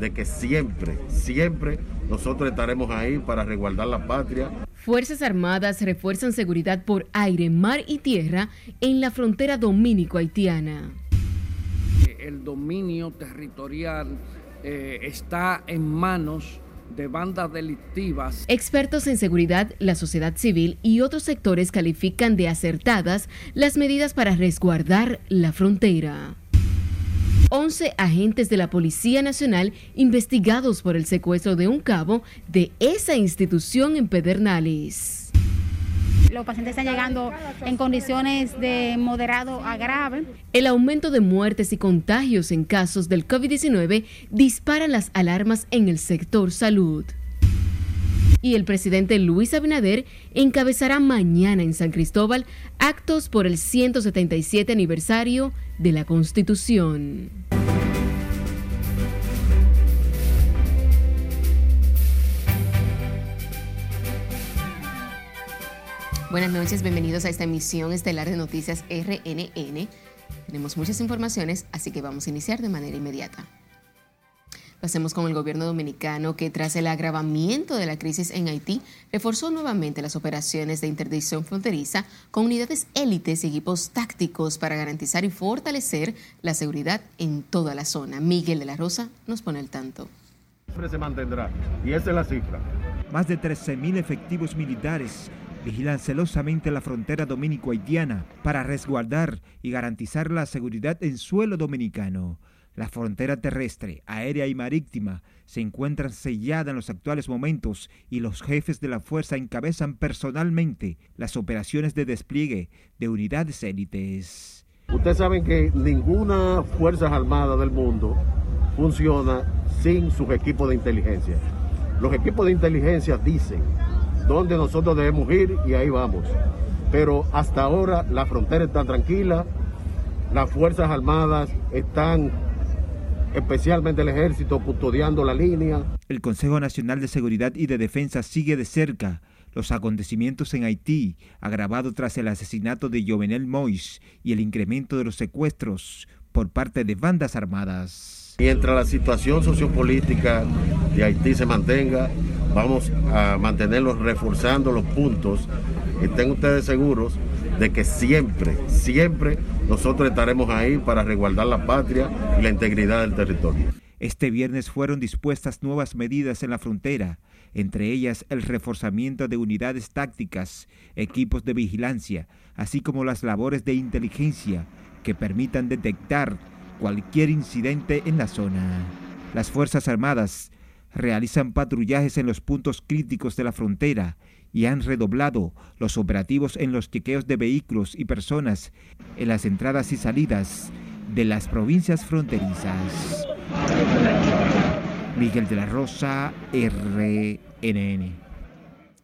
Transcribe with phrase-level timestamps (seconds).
[0.00, 1.78] de que siempre, siempre
[2.08, 4.50] nosotros estaremos ahí para resguardar la patria.
[4.74, 10.90] Fuerzas Armadas refuerzan seguridad por aire, mar y tierra en la frontera dominico-haitiana.
[12.18, 14.08] El dominio territorial
[14.62, 16.60] eh, está en manos
[16.96, 18.44] de bandas delictivas.
[18.48, 24.36] Expertos en seguridad, la sociedad civil y otros sectores califican de acertadas las medidas para
[24.36, 26.36] resguardar la frontera.
[27.56, 33.14] 11 agentes de la Policía Nacional investigados por el secuestro de un cabo de esa
[33.14, 35.30] institución en Pedernales.
[36.32, 37.30] Los pacientes están llegando
[37.64, 40.24] en condiciones de moderado a grave.
[40.52, 45.98] El aumento de muertes y contagios en casos del COVID-19 dispara las alarmas en el
[45.98, 47.04] sector salud
[48.44, 52.44] y el presidente Luis Abinader encabezará mañana en San Cristóbal
[52.78, 57.30] actos por el 177 aniversario de la Constitución.
[66.34, 69.88] Buenas noches, bienvenidos a esta emisión estelar de Noticias RNN.
[70.46, 73.46] Tenemos muchas informaciones, así que vamos a iniciar de manera inmediata.
[74.82, 78.82] Lo hacemos con el gobierno dominicano que tras el agravamiento de la crisis en Haití
[79.12, 85.24] reforzó nuevamente las operaciones de interdicción fronteriza con unidades élites y equipos tácticos para garantizar
[85.24, 88.18] y fortalecer la seguridad en toda la zona.
[88.18, 90.08] Miguel de la Rosa nos pone el tanto.
[90.90, 91.52] Se mantendrá
[91.84, 92.58] y esa es la cifra.
[93.12, 95.30] Más de 13.000 efectivos militares
[95.64, 102.38] vigilan celosamente la frontera dominico-haitiana para resguardar y garantizar la seguridad en suelo dominicano.
[102.74, 108.42] La frontera terrestre, aérea y marítima se encuentran selladas en los actuales momentos y los
[108.42, 112.68] jefes de la fuerza encabezan personalmente las operaciones de despliegue
[112.98, 114.66] de unidades élites.
[114.92, 118.16] Ustedes saben que ninguna fuerza armada del mundo
[118.76, 121.36] funciona sin sus equipos de inteligencia.
[122.00, 123.62] Los equipos de inteligencia dicen
[124.26, 126.24] dónde nosotros debemos ir y ahí vamos.
[126.90, 129.44] Pero hasta ahora la frontera está tranquila,
[130.32, 132.32] las Fuerzas Armadas están
[133.34, 135.84] especialmente el ejército custodiando la línea.
[136.08, 139.22] El Consejo Nacional de Seguridad y de Defensa sigue de cerca
[139.54, 145.04] los acontecimientos en Haití, agravado tras el asesinato de Jovenel Mois y el incremento de
[145.04, 148.34] los secuestros por parte de bandas armadas.
[148.38, 150.44] Mientras la situación sociopolítica
[150.96, 152.10] de Haití se mantenga,
[152.54, 155.48] vamos a mantenerlos reforzando los puntos.
[156.02, 157.18] Estén ustedes seguros
[157.58, 159.38] de que siempre, siempre
[159.68, 163.66] nosotros estaremos ahí para resguardar la patria y la integridad del territorio.
[164.00, 167.18] Este viernes fueron dispuestas nuevas medidas en la frontera,
[167.54, 173.74] entre ellas el reforzamiento de unidades tácticas, equipos de vigilancia, así como las labores de
[173.74, 174.66] inteligencia
[175.02, 176.36] que permitan detectar
[176.80, 178.84] cualquier incidente en la zona.
[179.32, 180.50] Las Fuerzas Armadas
[180.94, 184.16] realizan patrullajes en los puntos críticos de la frontera
[184.52, 188.72] y han redoblado los operativos en los chequeos de vehículos y personas
[189.16, 190.70] en las entradas y salidas
[191.12, 193.26] de las provincias fronterizas.
[195.18, 198.23] Miguel de la Rosa, RNN.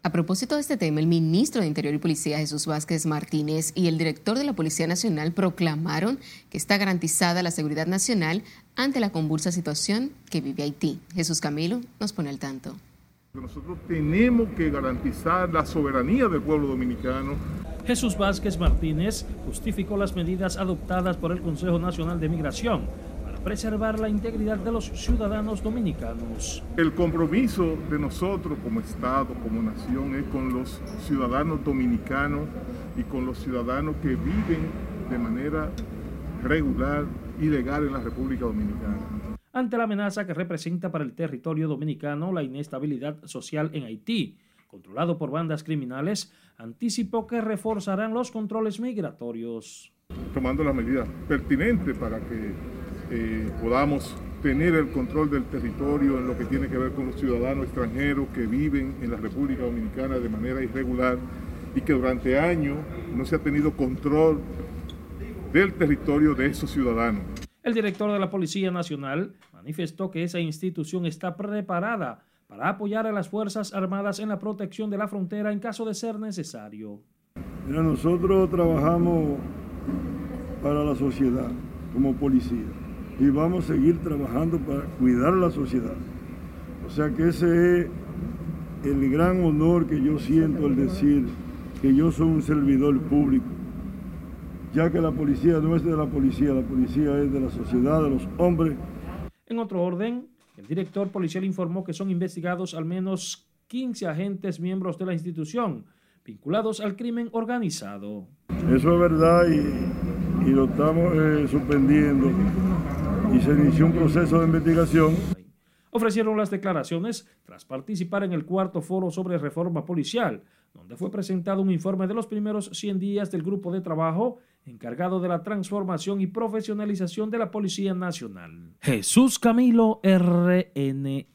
[0.02, 3.86] A propósito de este tema, el ministro de Interior y Policía Jesús Vázquez Martínez y
[3.86, 6.18] el director de la Policía Nacional proclamaron
[6.48, 8.42] que está garantizada la seguridad nacional
[8.76, 11.00] ante la convulsa situación que vive Haití.
[11.14, 12.76] Jesús Camilo nos pone al tanto.
[13.34, 17.34] Nosotros tenemos que garantizar la soberanía del pueblo dominicano.
[17.86, 22.86] Jesús Vázquez Martínez justificó las medidas adoptadas por el Consejo Nacional de Migración
[23.44, 26.62] preservar la integridad de los ciudadanos dominicanos.
[26.76, 32.48] El compromiso de nosotros como Estado, como nación, es con los ciudadanos dominicanos
[32.96, 34.70] y con los ciudadanos que viven
[35.10, 35.70] de manera
[36.42, 37.04] regular
[37.40, 38.98] y legal en la República Dominicana
[39.52, 44.36] ante la amenaza que representa para el territorio dominicano la inestabilidad social en Haití,
[44.68, 49.92] controlado por bandas criminales, anticipó que reforzarán los controles migratorios.
[50.34, 52.52] Tomando las medidas pertinentes para que
[53.10, 57.16] eh, podamos tener el control del territorio en lo que tiene que ver con los
[57.16, 61.18] ciudadanos extranjeros que viven en la República Dominicana de manera irregular
[61.74, 62.78] y que durante años
[63.14, 64.40] no se ha tenido control
[65.52, 67.22] del territorio de esos ciudadanos.
[67.62, 73.12] El director de la Policía Nacional manifestó que esa institución está preparada para apoyar a
[73.12, 77.00] las Fuerzas Armadas en la protección de la frontera en caso de ser necesario.
[77.66, 79.38] nosotros trabajamos
[80.62, 81.50] para la sociedad
[81.92, 82.79] como policía
[83.20, 85.94] y vamos a seguir trabajando para cuidar la sociedad.
[86.86, 87.86] O sea que ese es
[88.84, 91.26] el gran honor que yo siento al decir
[91.80, 93.46] que yo soy un servidor público
[94.72, 98.02] ya que la policía no es de la policía, la policía es de la sociedad,
[98.02, 98.76] de los hombres.
[99.46, 104.98] En otro orden, El director policial informó que son investigados al menos 15 agentes miembros
[104.98, 105.86] de la institución
[106.22, 108.28] vinculados al crimen organizado.
[108.70, 112.30] Eso es verdad y, lo estamos eh, suspendiendo
[113.32, 115.16] y se inició un proceso de investigación.
[115.90, 120.42] Ofrecieron las declaraciones tras participar en el cuarto foro sobre reforma policial,
[120.72, 125.20] donde fue presentado un informe de los primeros 100 días del grupo de trabajo encargado
[125.20, 128.76] de la transformación y profesionalización de la Policía Nacional.
[128.80, 131.26] Jesús Camilo RNN.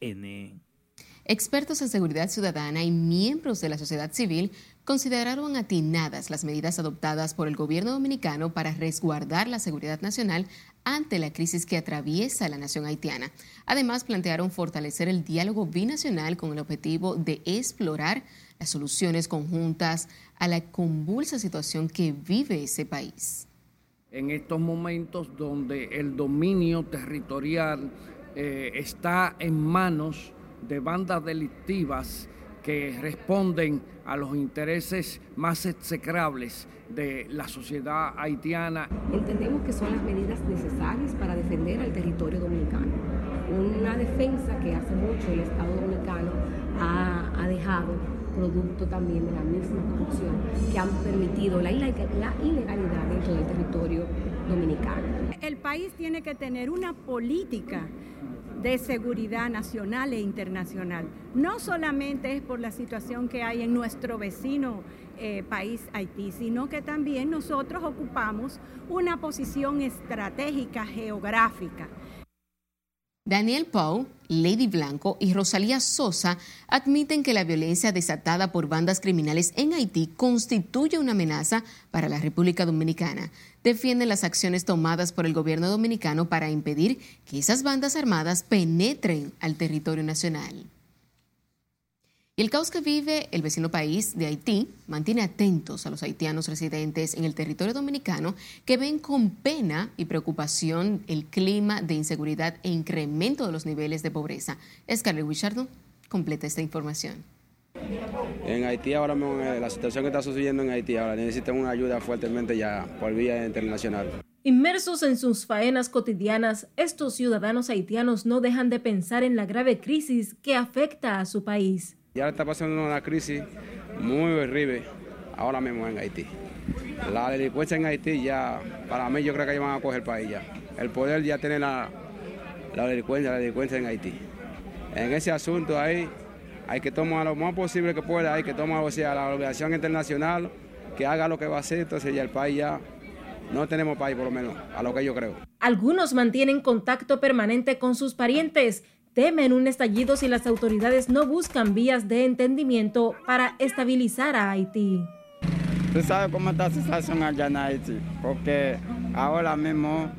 [1.28, 4.52] Expertos en seguridad ciudadana y miembros de la sociedad civil
[4.84, 10.46] consideraron atinadas las medidas adoptadas por el gobierno dominicano para resguardar la seguridad nacional
[10.86, 13.32] ante la crisis que atraviesa la nación haitiana.
[13.66, 18.24] Además, plantearon fortalecer el diálogo binacional con el objetivo de explorar
[18.60, 20.08] las soluciones conjuntas
[20.40, 23.48] a la convulsa situación que vive ese país.
[24.12, 27.92] En estos momentos donde el dominio territorial
[28.36, 30.32] eh, está en manos
[30.68, 32.30] de bandas delictivas
[32.66, 38.90] que responden a los intereses más execrables de la sociedad haitiana.
[39.14, 42.92] Entendemos que son las medidas necesarias para defender al territorio dominicano.
[43.52, 46.32] Una defensa que hace mucho el Estado dominicano
[46.80, 47.94] ha, ha dejado
[48.36, 50.36] producto también de la misma corrupción
[50.72, 52.34] que han permitido la, ilegalidad
[53.10, 54.06] dentro del territorio
[54.50, 55.04] dominicano.
[55.42, 57.88] El país tiene que tener una política
[58.62, 61.06] de seguridad nacional e internacional.
[61.34, 64.84] No solamente es por la situación que hay en nuestro vecino
[65.18, 68.60] eh, país Haití, sino que también nosotros ocupamos
[68.90, 71.88] una posición estratégica geográfica.
[73.28, 76.38] Daniel Pau, Lady Blanco y Rosalía Sosa
[76.68, 82.20] admiten que la violencia desatada por bandas criminales en Haití constituye una amenaza para la
[82.20, 83.32] República Dominicana.
[83.64, 89.34] Defienden las acciones tomadas por el gobierno dominicano para impedir que esas bandas armadas penetren
[89.40, 90.70] al territorio nacional.
[92.38, 96.50] Y el caos que vive el vecino país de Haití mantiene atentos a los haitianos
[96.50, 98.36] residentes en el territorio dominicano
[98.66, 104.04] que ven con pena y preocupación el clima de inseguridad e incremento de los niveles
[104.04, 104.58] de pobreza.
[104.94, 105.70] Scarlett Wichardo
[106.10, 107.24] completa esta información.
[108.46, 111.70] En Haití ahora mismo, eh, la situación que está sucediendo en Haití ahora necesitan una
[111.70, 114.10] ayuda fuertemente ya por vía internacional.
[114.44, 119.80] Inmersos en sus faenas cotidianas, estos ciudadanos haitianos no dejan de pensar en la grave
[119.80, 121.96] crisis que afecta a su país.
[122.16, 123.44] Ya está pasando una crisis
[124.00, 124.84] muy horrible
[125.36, 126.26] ahora mismo en Haití.
[127.12, 130.06] La delincuencia en Haití ya, para mí yo creo que ya van a coger el
[130.06, 130.42] país ya.
[130.78, 131.90] El poder ya tiene la,
[132.74, 134.14] la delincuencia, la delincuencia en Haití.
[134.96, 136.08] En ese asunto ahí
[136.70, 139.74] hay que tomar lo más posible que pueda, hay que tomar o sea, la organización
[139.74, 140.50] internacional
[140.98, 142.80] que haga lo que va a hacer, entonces ya el país ya
[143.52, 145.36] no tenemos país por lo menos, a lo que yo creo.
[145.60, 148.86] Algunos mantienen contacto permanente con sus parientes
[149.16, 155.02] temen un estallido si las autoridades no buscan vías de entendimiento para estabilizar a Haití.
[155.94, 157.98] ¿Tú sabes cómo está la situación allá en Haití?
[158.22, 158.78] Porque
[159.14, 160.12] ahora mismo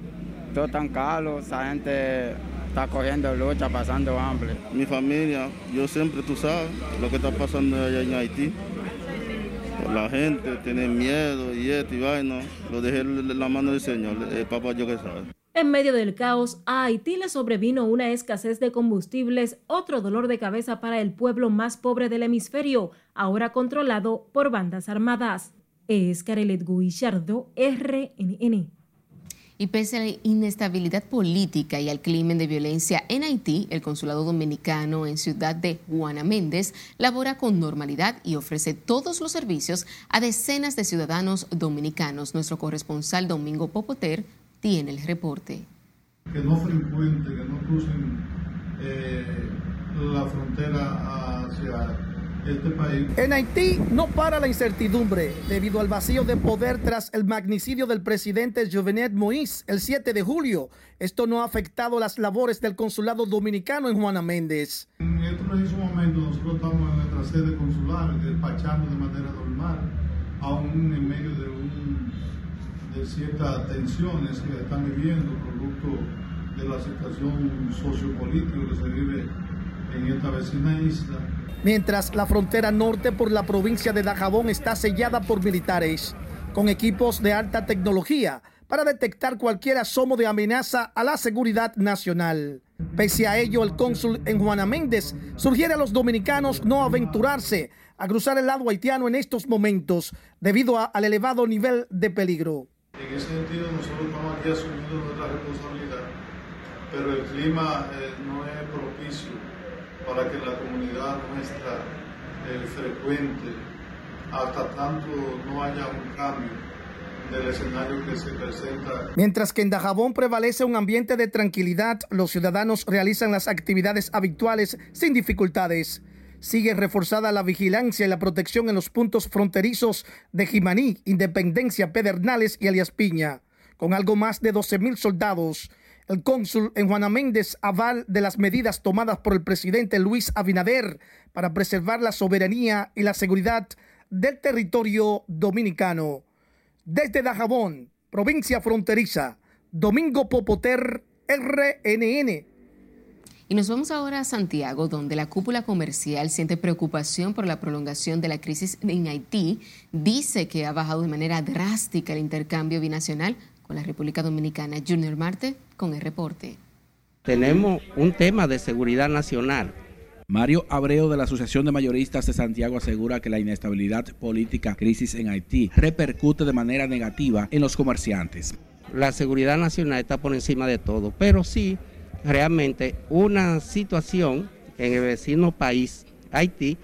[0.54, 2.30] todo tan caro, esa gente
[2.68, 4.56] está cogiendo lucha, pasando hambre.
[4.72, 8.52] Mi familia, yo siempre, tú sabes, lo que está pasando allá en Haití.
[9.92, 12.40] La gente tiene miedo y esto y vaina.
[12.72, 15.24] Lo dejé en la mano del Señor, el papá yo que sabe.
[15.56, 20.38] En medio del caos, a Haití le sobrevino una escasez de combustibles, otro dolor de
[20.38, 25.52] cabeza para el pueblo más pobre del hemisferio, ahora controlado por bandas armadas.
[25.88, 28.70] Es Carelet Guillardo, RNN.
[29.56, 34.24] Y pese a la inestabilidad política y al crimen de violencia en Haití, el consulado
[34.24, 40.20] dominicano en Ciudad de Juana Méndez labora con normalidad y ofrece todos los servicios a
[40.20, 42.34] decenas de ciudadanos dominicanos.
[42.34, 44.26] Nuestro corresponsal Domingo Popoter
[44.60, 45.64] tiene el reporte.
[46.32, 48.24] Que no frecuenten, que no crucen
[48.80, 49.48] eh,
[50.12, 51.98] la frontera hacia
[52.46, 53.06] este país.
[53.16, 58.02] En Haití no para la incertidumbre debido al vacío de poder tras el magnicidio del
[58.02, 60.68] presidente Jovenel Moïse el 7 de julio.
[60.98, 64.88] Esto no ha afectado las labores del consulado dominicano en Juana Méndez.
[64.98, 69.78] En este preciso momento nosotros estamos en nuestra sede consular despachando de manera normal,
[70.40, 71.48] aún en medio de
[72.96, 76.02] de ciertas tensiones que están viviendo producto
[76.56, 79.28] de la situación sociopolítica que se vive
[79.94, 81.18] en esta vecina isla.
[81.62, 86.16] Mientras la frontera norte por la provincia de Dajabón está sellada por militares
[86.54, 92.62] con equipos de alta tecnología para detectar cualquier asomo de amenaza a la seguridad nacional.
[92.96, 98.08] Pese a ello, el cónsul en Juana Méndez sugiere a los dominicanos no aventurarse a
[98.08, 102.68] cruzar el lado haitiano en estos momentos debido al elevado nivel de peligro.
[103.16, 106.04] Ese sentido, nosotros estamos aquí asumiendo nuestra responsabilidad
[106.92, 109.32] pero el clima eh, no es propicio
[110.06, 111.82] para que la comunidad nuestra
[112.48, 113.52] eh, frecuente
[114.32, 115.08] hasta tanto
[115.46, 116.50] no haya un cambio
[117.30, 119.10] del escenario que se presenta.
[119.16, 124.78] Mientras que en Dajabón prevalece un ambiente de tranquilidad, los ciudadanos realizan las actividades habituales
[124.92, 126.02] sin dificultades.
[126.40, 132.58] Sigue reforzada la vigilancia y la protección en los puntos fronterizos de Jimaní, Independencia, Pedernales
[132.60, 133.42] y Alias Piña,
[133.76, 135.70] con algo más de 12 mil soldados.
[136.08, 141.00] El cónsul en Juana Méndez aval de las medidas tomadas por el presidente Luis Abinader
[141.32, 143.66] para preservar la soberanía y la seguridad
[144.10, 146.22] del territorio dominicano.
[146.84, 149.38] Desde Dajabón, provincia fronteriza,
[149.72, 152.55] Domingo Popoter, RNN.
[153.48, 158.20] Y nos vamos ahora a Santiago, donde la cúpula comercial siente preocupación por la prolongación
[158.20, 159.60] de la crisis en Haití.
[159.92, 164.78] Dice que ha bajado de manera drástica el intercambio binacional con la República Dominicana.
[164.86, 166.56] Junior Marte con el reporte.
[167.22, 169.74] Tenemos un tema de seguridad nacional
[170.28, 175.14] Mario Abreu de la Asociación de Mayoristas de Santiago asegura que la inestabilidad política, crisis
[175.14, 178.56] en Haití, repercute de manera negativa en los comerciantes.
[178.92, 181.78] La seguridad nacional está por encima de todo, pero sí,
[182.24, 186.76] realmente una situación en el vecino país, Haití,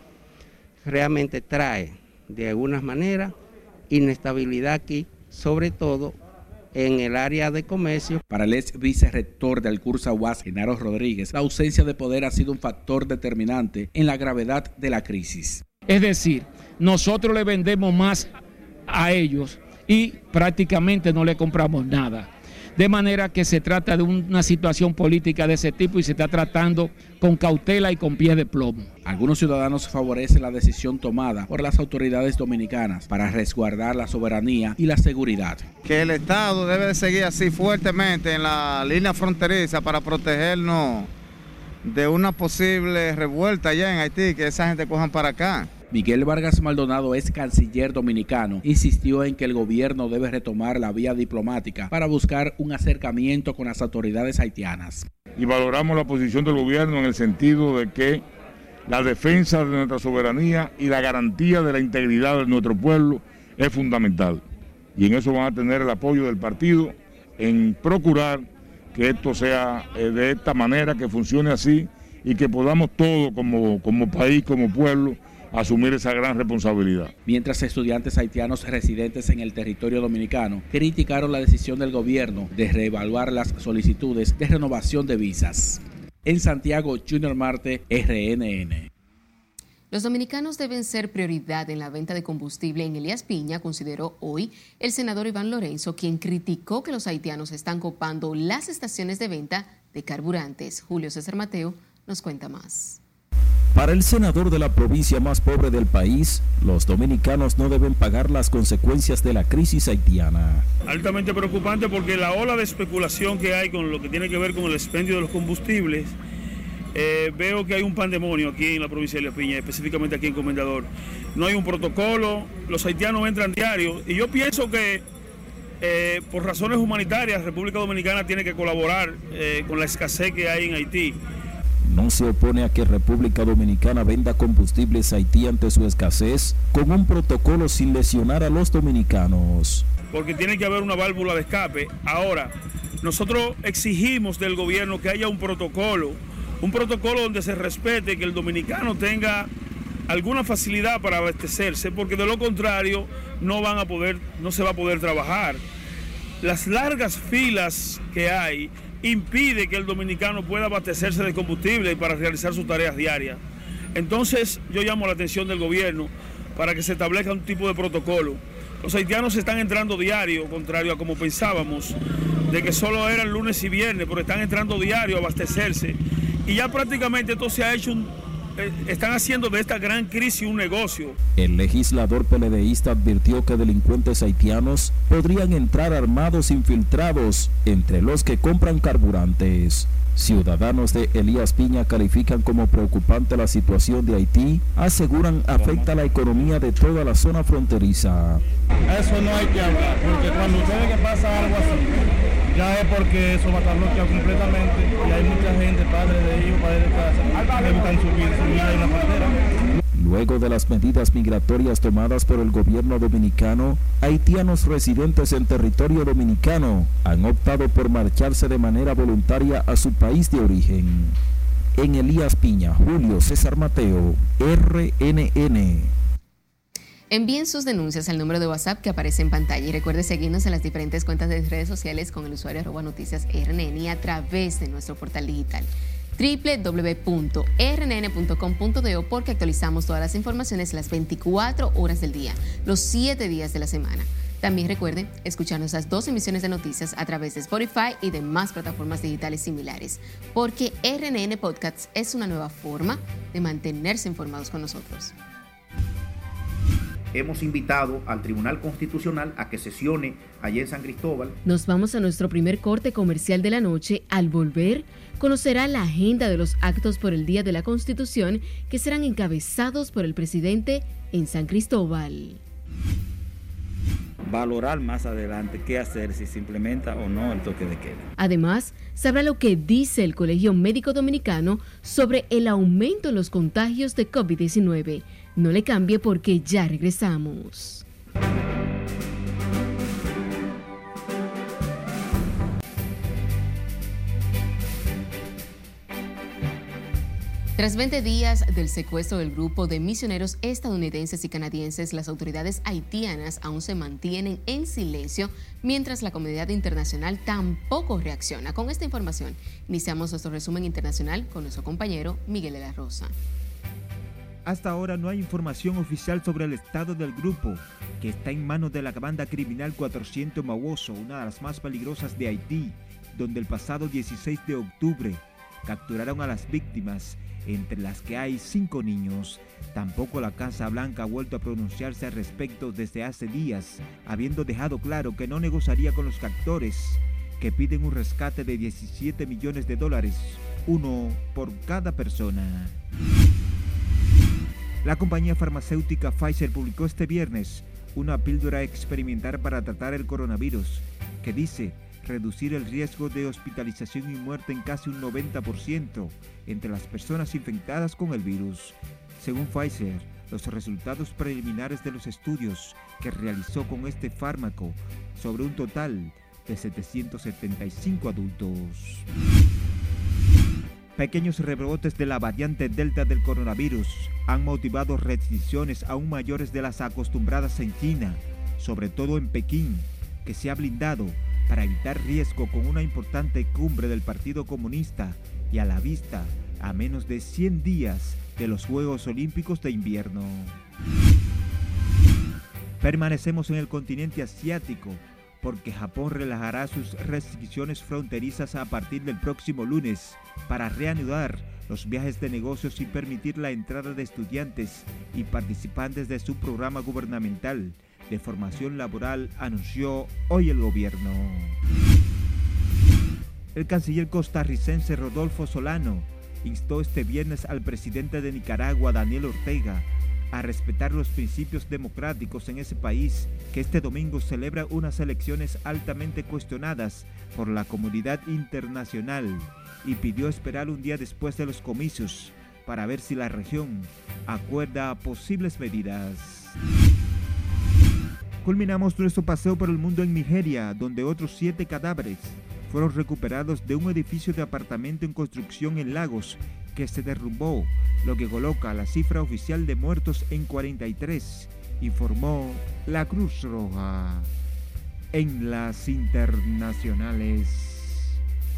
[0.85, 1.93] realmente trae
[2.29, 3.35] de alguna manera
[3.89, 6.15] inestabilidad aquí, sobre todo
[6.75, 8.21] en el área de comercio.
[8.29, 12.53] Para el ex vicerrector del curso UAS, Genaro Rodríguez, la ausencia de poder ha sido
[12.53, 15.65] un factor determinante en la gravedad de la crisis.
[15.87, 16.45] Es decir,
[16.79, 18.29] nosotros le vendemos más
[18.87, 22.29] a ellos y prácticamente no le compramos nada.
[22.77, 26.27] De manera que se trata de una situación política de ese tipo y se está
[26.29, 28.83] tratando con cautela y con pie de plomo.
[29.05, 34.87] Algunos ciudadanos favorecen la decisión tomada por las autoridades dominicanas para resguardar la soberanía y
[34.87, 35.59] la seguridad.
[35.85, 41.05] Que el Estado debe seguir así fuertemente en la línea fronteriza para protegernos
[41.85, 45.69] de una posible revuelta allá en Haití, que esa gente cojan para acá.
[45.93, 48.63] Miguel Vargas Maldonado es canciller dominicano.
[48.65, 53.67] Insistió en que el gobierno debe retomar la vía diplomática para buscar un acercamiento con
[53.67, 55.07] las autoridades haitianas.
[55.37, 58.23] Y valoramos la posición del gobierno en el sentido de que
[58.89, 63.21] la defensa de nuestra soberanía y la garantía de la integridad de nuestro pueblo
[63.59, 64.41] es fundamental.
[64.97, 66.91] Y en eso van a tener el apoyo del partido
[67.37, 68.41] en procurar
[68.95, 71.87] que esto sea eh, de esta manera, que funcione así
[72.25, 75.17] y que podamos todos como, como país, como pueblo,
[75.53, 77.15] asumir esa gran responsabilidad.
[77.27, 83.33] Mientras estudiantes haitianos residentes en el territorio dominicano criticaron la decisión del gobierno de reevaluar
[83.33, 85.81] las solicitudes de renovación de visas.
[86.25, 88.91] En Santiago, Junior Marte, RNN.
[89.93, 94.51] Los dominicanos deben ser prioridad en la venta de combustible en Elías Piña, consideró hoy
[94.79, 99.67] el senador Iván Lorenzo, quien criticó que los haitianos están copando las estaciones de venta
[99.93, 100.81] de carburantes.
[100.81, 101.75] Julio César Mateo
[102.07, 103.02] nos cuenta más.
[103.75, 108.31] Para el senador de la provincia más pobre del país, los dominicanos no deben pagar
[108.31, 110.63] las consecuencias de la crisis haitiana.
[110.87, 114.53] Altamente preocupante porque la ola de especulación que hay con lo que tiene que ver
[114.53, 116.07] con el expendio de los combustibles,
[116.95, 120.27] eh, veo que hay un pandemonio aquí en la provincia de La Piña, específicamente aquí
[120.27, 120.85] en Comendador.
[121.35, 125.03] No hay un protocolo, los haitianos entran diario y yo pienso que
[125.81, 130.69] eh, por razones humanitarias República Dominicana tiene que colaborar eh, con la escasez que hay
[130.69, 131.15] en Haití
[131.95, 136.91] no se opone a que República Dominicana venda combustibles a Haití ante su escasez con
[136.91, 139.85] un protocolo sin lesionar a los dominicanos.
[140.11, 141.89] Porque tiene que haber una válvula de escape.
[142.05, 142.51] Ahora,
[143.03, 146.13] nosotros exigimos del gobierno que haya un protocolo,
[146.63, 149.47] un protocolo donde se respete que el dominicano tenga
[150.09, 153.07] alguna facilidad para abastecerse, porque de lo contrario
[153.41, 155.57] no van a poder, no se va a poder trabajar.
[156.43, 158.71] Las largas filas que hay
[159.03, 163.37] impide que el dominicano pueda abastecerse de combustible para realizar sus tareas diarias.
[163.95, 166.09] Entonces yo llamo la atención del gobierno
[166.57, 168.35] para que se establezca un tipo de protocolo.
[168.83, 171.95] Los haitianos están entrando diario, contrario a como pensábamos,
[172.51, 175.95] de que solo eran lunes y viernes, pero están entrando diario a abastecerse.
[176.47, 178.09] Y ya prácticamente esto se ha hecho un,
[178.87, 181.13] están haciendo de esta gran crisis un negocio.
[181.37, 188.79] El legislador peledeísta advirtió que delincuentes haitianos podrían entrar armados infiltrados entre los que compran
[188.79, 189.89] carburantes.
[190.15, 196.61] Ciudadanos de Elías Piña califican como preocupante la situación de Haití, aseguran afecta la economía
[196.61, 198.39] de toda la zona fronteriza.
[198.99, 203.35] Eso no hay que hablar, porque cuando usted que pasa algo así, ya es porque
[203.35, 206.91] eso va a estar bloqueado completamente y hay mucha gente, padres de hijos, padres de
[206.91, 209.27] casa, que buscan su vida, su vida en la frontera.
[210.05, 216.87] Luego de las medidas migratorias tomadas por el gobierno dominicano, haitianos residentes en territorio dominicano
[217.05, 221.07] han optado por marcharse de manera voluntaria a su país de origen.
[221.79, 226.02] En Elías Piña, Julio César Mateo, RNN.
[227.13, 230.53] Envíen sus denuncias al número de WhatsApp que aparece en pantalla y recuerde seguirnos en
[230.53, 234.69] las diferentes cuentas de redes sociales con el usuario arroba noticias y a través de
[234.69, 235.63] nuestro portal digital
[236.19, 237.43] www.rnn.com.do
[239.11, 242.33] porque actualizamos todas las informaciones las 24 horas del día,
[242.65, 244.03] los 7 días de la semana.
[244.41, 249.03] También recuerde escuchar nuestras dos emisiones de noticias a través de Spotify y demás plataformas
[249.03, 250.01] digitales similares,
[250.33, 252.99] porque RNN Podcasts es una nueva forma
[253.35, 255.13] de mantenerse informados con nosotros.
[257.15, 261.31] Hemos invitado al Tribunal Constitucional a que sesione allá en San Cristóbal.
[261.45, 264.03] Nos vamos a nuestro primer corte comercial de la noche.
[264.09, 264.85] Al volver,
[265.19, 268.41] conocerá la agenda de los actos por el Día de la Constitución
[268.71, 272.39] que serán encabezados por el presidente en San Cristóbal.
[274.31, 277.99] Valorar más adelante qué hacer, si se implementa o no el toque de queda.
[278.17, 283.95] Además, sabrá lo que dice el Colegio Médico Dominicano sobre el aumento en los contagios
[283.95, 285.03] de COVID-19.
[285.35, 287.87] No le cambie porque ya regresamos.
[297.57, 303.39] Tras 20 días del secuestro del grupo de misioneros estadounidenses y canadienses, las autoridades haitianas
[303.43, 305.31] aún se mantienen en silencio
[305.63, 308.53] mientras la comunidad internacional tampoco reacciona.
[308.53, 309.37] Con esta información,
[309.69, 313.07] iniciamos nuestro resumen internacional con nuestro compañero Miguel de la Rosa.
[314.45, 317.55] Hasta ahora no hay información oficial sobre el estado del grupo,
[318.01, 322.19] que está en manos de la banda criminal 400 Mauoso, una de las más peligrosas
[322.19, 322.73] de Haití,
[323.17, 325.15] donde el pasado 16 de octubre
[325.65, 329.41] capturaron a las víctimas entre las que hay cinco niños.
[329.75, 334.79] Tampoco la Casa Blanca ha vuelto a pronunciarse al respecto desde hace días, habiendo dejado
[334.79, 336.99] claro que no negociaría con los captores,
[337.41, 340.17] que piden un rescate de 17 millones de dólares,
[340.67, 342.69] uno por cada persona.
[344.85, 347.63] La compañía farmacéutica Pfizer publicó este viernes
[347.95, 350.81] una píldora experimental para tratar el coronavirus,
[351.23, 351.73] que dice
[352.05, 356.09] reducir el riesgo de hospitalización y muerte en casi un 90%
[356.49, 358.75] entre las personas infectadas con el virus.
[359.23, 360.01] Según Pfizer,
[360.33, 364.73] los resultados preliminares de los estudios que realizó con este fármaco
[365.15, 366.13] sobre un total
[366.49, 369.05] de 775 adultos.
[371.03, 373.89] Pequeños rebrotes de la variante Delta del coronavirus
[374.29, 378.15] han motivado restricciones aún mayores de las acostumbradas en China,
[378.57, 379.81] sobre todo en Pekín,
[380.25, 381.07] que se ha blindado
[381.49, 385.13] para evitar riesgo con una importante cumbre del Partido Comunista
[385.51, 386.23] y a la vista
[386.61, 390.23] a menos de 100 días de los Juegos Olímpicos de Invierno.
[392.81, 394.91] Permanecemos en el continente asiático
[395.43, 400.17] porque Japón relajará sus restricciones fronterizas a partir del próximo lunes
[400.49, 406.21] para reanudar los viajes de negocios y permitir la entrada de estudiantes y participantes de
[406.21, 407.73] su programa gubernamental
[408.09, 411.11] de formación laboral, anunció hoy el gobierno.
[413.55, 416.03] El canciller costarricense Rodolfo Solano
[416.45, 419.83] instó este viernes al presidente de Nicaragua, Daniel Ortega,
[420.33, 426.25] a respetar los principios democráticos en ese país que este domingo celebra unas elecciones altamente
[426.25, 429.39] cuestionadas por la comunidad internacional
[429.85, 432.33] y pidió esperar un día después de los comicios
[432.67, 433.83] para ver si la región
[434.27, 436.51] acuerda posibles medidas.
[438.45, 442.19] Culminamos nuestro paseo por el mundo en Nigeria, donde otros siete cadáveres
[442.73, 446.39] fueron recuperados de un edificio de apartamento en construcción en Lagos
[446.75, 447.65] que se derrumbó,
[448.05, 451.49] lo que coloca la cifra oficial de muertos en 43,
[451.81, 452.51] informó
[452.87, 454.21] la Cruz Roja.
[455.13, 457.49] En las internacionales,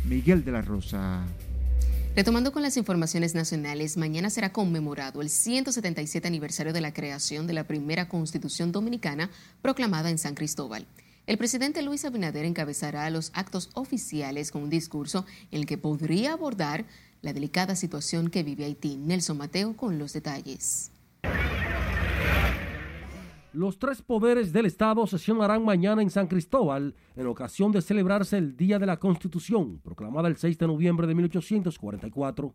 [0.05, 1.25] Miguel de la Rosa.
[2.15, 7.55] Retomando con las informaciones nacionales, mañana será conmemorado el 177 aniversario de la creación de
[7.55, 9.31] la primera constitución dominicana
[9.63, 10.87] proclamada en San Cristóbal.
[11.27, 16.35] El presidente Luis Abinader encabezará los actos oficiales con un discurso en el que podría
[16.35, 16.85] abordar
[17.25, 18.97] la delicada situación que vive Haití.
[18.99, 20.93] Nelson Mateo con los detalles.
[23.55, 28.57] Los tres poderes del Estado sesionarán mañana en San Cristóbal en ocasión de celebrarse el
[28.57, 32.55] Día de la Constitución, proclamada el 6 de noviembre de 1844.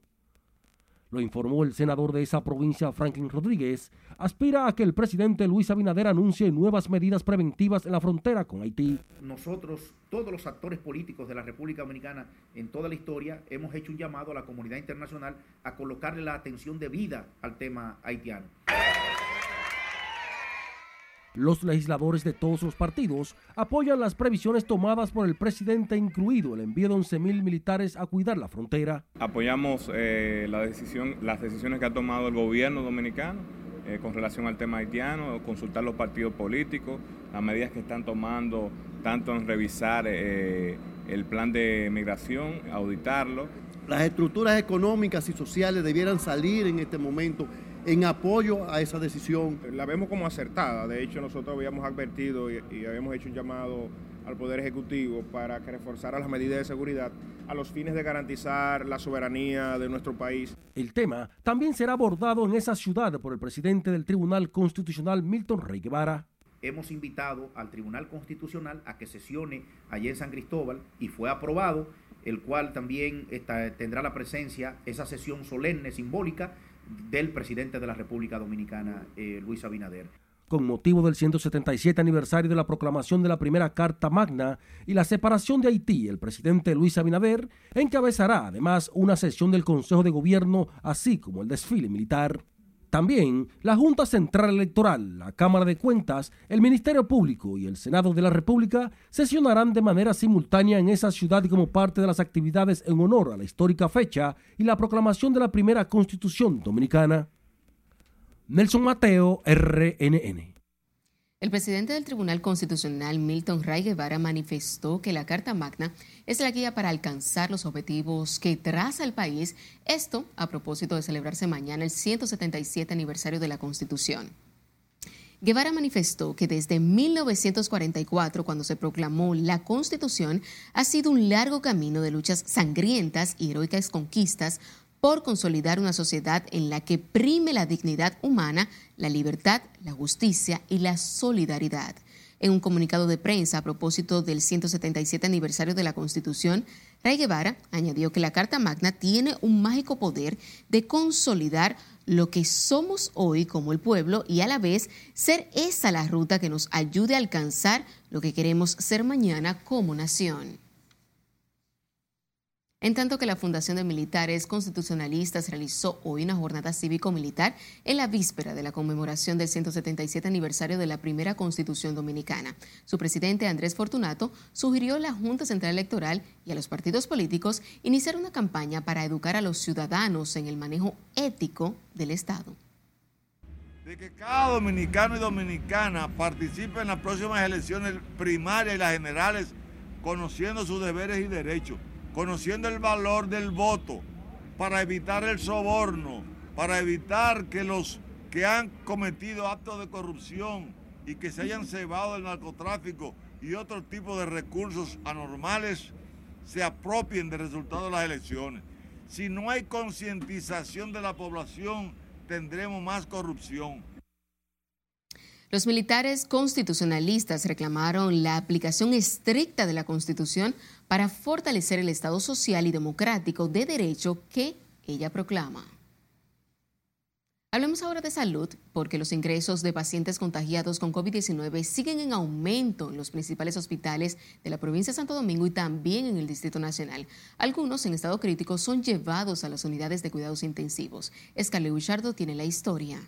[1.11, 5.71] Lo informó el senador de esa provincia, Franklin Rodríguez, aspira a que el presidente Luis
[5.71, 8.99] Abinader anuncie nuevas medidas preventivas en la frontera con Haití.
[9.21, 13.91] Nosotros, todos los actores políticos de la República Dominicana en toda la historia, hemos hecho
[13.91, 18.45] un llamado a la comunidad internacional a colocarle la atención debida al tema haitiano.
[21.35, 26.61] Los legisladores de todos los partidos apoyan las previsiones tomadas por el presidente, incluido el
[26.61, 29.05] envío de 11.000 militares a cuidar la frontera.
[29.19, 33.39] Apoyamos eh, la decisión, las decisiones que ha tomado el gobierno dominicano
[33.89, 36.99] eh, con relación al tema haitiano, consultar los partidos políticos,
[37.33, 38.69] las medidas que están tomando,
[39.01, 43.47] tanto en revisar eh, el plan de migración, auditarlo.
[43.87, 47.47] Las estructuras económicas y sociales debieran salir en este momento
[47.91, 49.59] en apoyo a esa decisión.
[49.73, 53.89] La vemos como acertada, de hecho nosotros habíamos advertido y, y habíamos hecho un llamado
[54.27, 57.11] al Poder Ejecutivo para que reforzara las medidas de seguridad
[57.47, 60.55] a los fines de garantizar la soberanía de nuestro país.
[60.75, 65.61] El tema también será abordado en esa ciudad por el presidente del Tribunal Constitucional, Milton
[65.61, 66.27] Rey Guevara.
[66.61, 71.87] Hemos invitado al Tribunal Constitucional a que sesione allí en San Cristóbal y fue aprobado,
[72.23, 76.53] el cual también está, tendrá la presencia, esa sesión solemne, simbólica,
[77.09, 80.07] del presidente de la República Dominicana, eh, Luis Abinader.
[80.47, 85.03] Con motivo del 177 aniversario de la proclamación de la primera Carta Magna y la
[85.03, 90.67] separación de Haití, el presidente Luis Abinader encabezará además una sesión del Consejo de Gobierno,
[90.81, 92.43] así como el desfile militar.
[92.89, 98.13] También la Junta Central Electoral, la Cámara de Cuentas, el Ministerio Público y el Senado
[98.13, 102.83] de la República sesionarán de manera simultánea en esa ciudad como parte de las actividades
[102.87, 107.27] en honor a la histórica fecha y la proclamación de la primera Constitución Dominicana.
[108.47, 110.58] Nelson Mateo, RNN.
[111.41, 115.93] El presidente del Tribunal Constitucional, Milton Ray Guevara, manifestó que la Carta Magna
[116.25, 121.01] es la guía para alcanzar los objetivos que traza el país, esto a propósito de
[121.01, 124.31] celebrarse mañana el 177 aniversario de la Constitución.
[125.39, 130.41] Guevara manifestó que desde 1944, cuando se proclamó la Constitución,
[130.73, 134.59] ha sido un largo camino de luchas sangrientas y heroicas conquistas
[134.99, 138.69] por consolidar una sociedad en la que prime la dignidad humana,
[138.99, 141.95] la libertad, la justicia y la solidaridad.
[142.41, 146.65] En un comunicado de prensa a propósito del 177 aniversario de la Constitución,
[147.03, 150.37] Ray Guevara añadió que la Carta Magna tiene un mágico poder
[150.69, 155.91] de consolidar lo que somos hoy como el pueblo y a la vez ser esa
[155.91, 160.59] la ruta que nos ayude a alcanzar lo que queremos ser mañana como nación.
[162.81, 168.07] En tanto que la Fundación de Militares Constitucionalistas realizó hoy una jornada cívico-militar en la
[168.07, 172.55] víspera de la conmemoración del 177 aniversario de la primera Constitución Dominicana.
[172.85, 177.61] Su presidente Andrés Fortunato sugirió a la Junta Central Electoral y a los partidos políticos
[177.83, 182.55] iniciar una campaña para educar a los ciudadanos en el manejo ético del Estado.
[183.83, 189.49] De que cada dominicano y dominicana participe en las próximas elecciones primarias y las generales
[190.01, 191.77] conociendo sus deberes y derechos
[192.13, 194.01] conociendo el valor del voto,
[194.57, 196.23] para evitar el soborno,
[196.55, 200.73] para evitar que los que han cometido actos de corrupción
[201.05, 205.91] y que se hayan cebado del narcotráfico y otro tipo de recursos anormales
[206.45, 208.63] se apropien del resultado de las elecciones.
[209.07, 211.93] Si no hay concientización de la población,
[212.27, 213.83] tendremos más corrupción.
[215.51, 220.53] Los militares constitucionalistas reclamaron la aplicación estricta de la Constitución
[220.87, 225.65] para fortalecer el Estado social y democrático de derecho que ella proclama.
[227.51, 232.91] Hablemos ahora de salud, porque los ingresos de pacientes contagiados con COVID-19 siguen en aumento
[232.91, 236.59] en los principales hospitales de la provincia de Santo Domingo y también en el Distrito
[236.59, 237.07] Nacional.
[237.39, 241.11] Algunos en estado crítico son llevados a las unidades de cuidados intensivos.
[241.33, 243.01] Escalé Huichardo tiene la historia.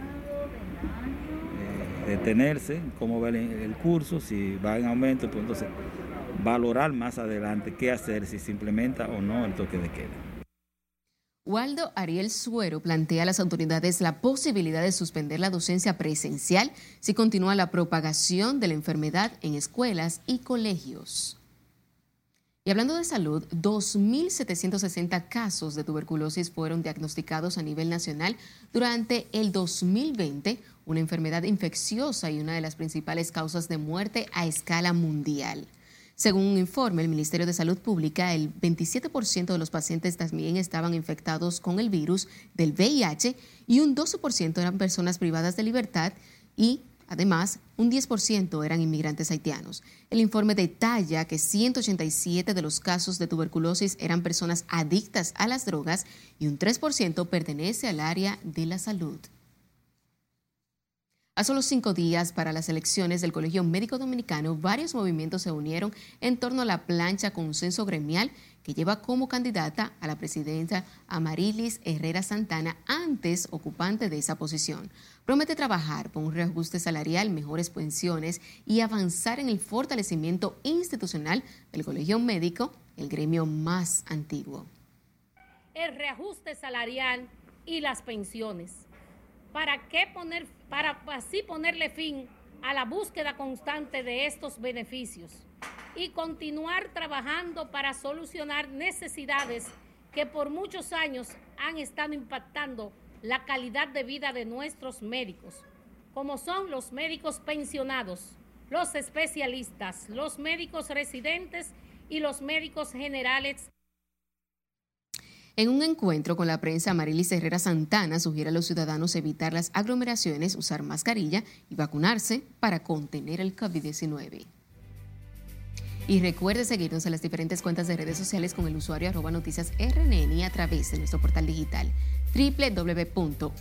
[2.05, 5.67] Eh, detenerse, cómo va el, curso, si va en aumento, pues entonces
[6.43, 10.22] valorar más adelante qué hacer, si se implementa o no el toque de queda.
[11.45, 17.13] Waldo Ariel Suero plantea a las autoridades la posibilidad de suspender la docencia presencial si
[17.13, 21.37] continúa la propagación de la enfermedad en escuelas y colegios.
[22.63, 28.37] Y hablando de salud, 2.760 casos de tuberculosis fueron diagnosticados a nivel nacional
[28.71, 34.45] durante el 2020, una enfermedad infecciosa y una de las principales causas de muerte a
[34.45, 35.67] escala mundial.
[36.15, 40.93] Según un informe del Ministerio de Salud Pública, el 27% de los pacientes también estaban
[40.93, 43.35] infectados con el virus del VIH
[43.67, 46.13] y un 12% eran personas privadas de libertad
[46.55, 49.83] y Además, un 10% eran inmigrantes haitianos.
[50.09, 55.65] El informe detalla que 187 de los casos de tuberculosis eran personas adictas a las
[55.65, 56.05] drogas
[56.39, 59.19] y un 3% pertenece al área de la salud.
[61.35, 65.91] A solo cinco días para las elecciones del Colegio Médico Dominicano, varios movimientos se unieron
[66.21, 68.29] en torno a la plancha consenso gremial
[68.61, 74.91] que lleva como candidata a la presidenta Amarilis Herrera Santana, antes ocupante de esa posición.
[75.25, 81.83] Promete trabajar por un reajuste salarial, mejores pensiones y avanzar en el fortalecimiento institucional del
[81.83, 84.67] Colegio Médico, el gremio más antiguo.
[85.73, 87.27] El reajuste salarial
[87.65, 88.83] y las pensiones
[89.53, 92.27] ¿Para qué poner, para así ponerle fin
[92.63, 95.31] a la búsqueda constante de estos beneficios
[95.95, 99.67] y continuar trabajando para solucionar necesidades
[100.11, 101.27] que por muchos años
[101.59, 105.61] han estado impactando la calidad de vida de nuestros médicos,
[106.11, 108.31] como son los médicos pensionados,
[108.71, 111.71] los especialistas, los médicos residentes
[112.09, 113.69] y los médicos generales
[115.55, 119.69] en un encuentro con la prensa, Marilis Herrera Santana sugiere a los ciudadanos evitar las
[119.73, 124.45] aglomeraciones, usar mascarilla y vacunarse para contener el COVID-19.
[126.07, 129.71] Y recuerde seguirnos en las diferentes cuentas de redes sociales con el usuario arroba noticias
[129.79, 131.89] RNN a través de nuestro portal digital
[132.35, 133.53] www.rnn.com.do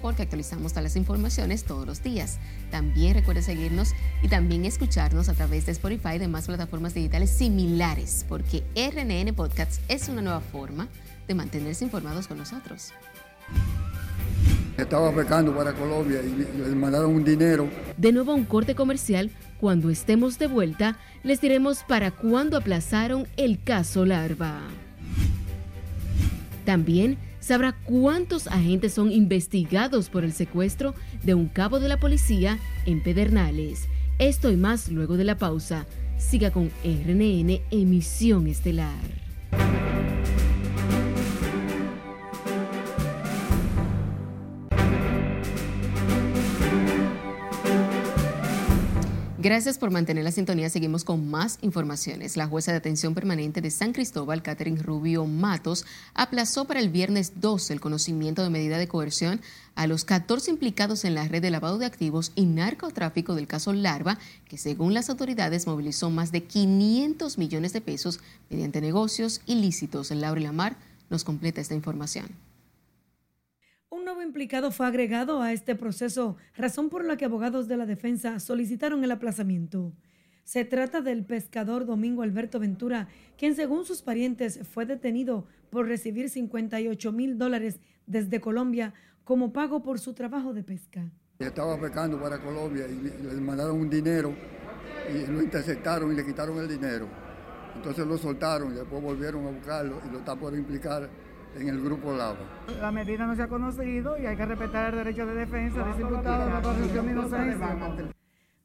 [0.00, 2.38] porque actualizamos todas las informaciones todos los días.
[2.70, 8.24] También recuerde seguirnos y también escucharnos a través de Spotify y demás plataformas digitales similares
[8.28, 10.88] porque RNN Podcasts es una nueva forma
[11.28, 12.92] de mantenerse informados con nosotros.
[14.76, 17.68] Estaba becando para Colombia y le mandaron un dinero.
[17.96, 19.30] De nuevo un corte comercial
[19.64, 24.60] Cuando estemos de vuelta, les diremos para cuándo aplazaron el caso Larva.
[26.66, 32.58] También sabrá cuántos agentes son investigados por el secuestro de un cabo de la policía
[32.84, 33.88] en Pedernales.
[34.18, 35.86] Esto y más luego de la pausa.
[36.18, 39.93] Siga con RNN Emisión Estelar.
[49.44, 50.70] Gracias por mantener la sintonía.
[50.70, 52.38] Seguimos con más informaciones.
[52.38, 57.42] La jueza de atención permanente de San Cristóbal, Catherine Rubio Matos, aplazó para el viernes
[57.42, 59.42] 12 el conocimiento de medida de coerción
[59.74, 63.74] a los 14 implicados en la red de lavado de activos y narcotráfico del caso
[63.74, 70.10] Larva, que según las autoridades movilizó más de 500 millones de pesos mediante negocios ilícitos.
[70.10, 70.78] Laura Lamar
[71.10, 72.28] nos completa esta información.
[73.94, 77.86] Un nuevo implicado fue agregado a este proceso, razón por la que abogados de la
[77.86, 79.92] defensa solicitaron el aplazamiento.
[80.42, 83.06] Se trata del pescador Domingo Alberto Ventura,
[83.38, 89.84] quien según sus parientes fue detenido por recibir 58 mil dólares desde Colombia como pago
[89.84, 91.08] por su trabajo de pesca.
[91.38, 94.34] Estaba pescando para Colombia y le mandaron un dinero
[95.08, 97.06] y lo interceptaron y le quitaron el dinero.
[97.76, 101.08] Entonces lo soltaron y después volvieron a buscarlo y lo está por implicar
[101.56, 102.36] en el grupo Lava.
[102.80, 105.90] La medida no se ha conocido y hay que respetar el derecho de defensa de
[105.92, 108.12] ese imputado inocencia.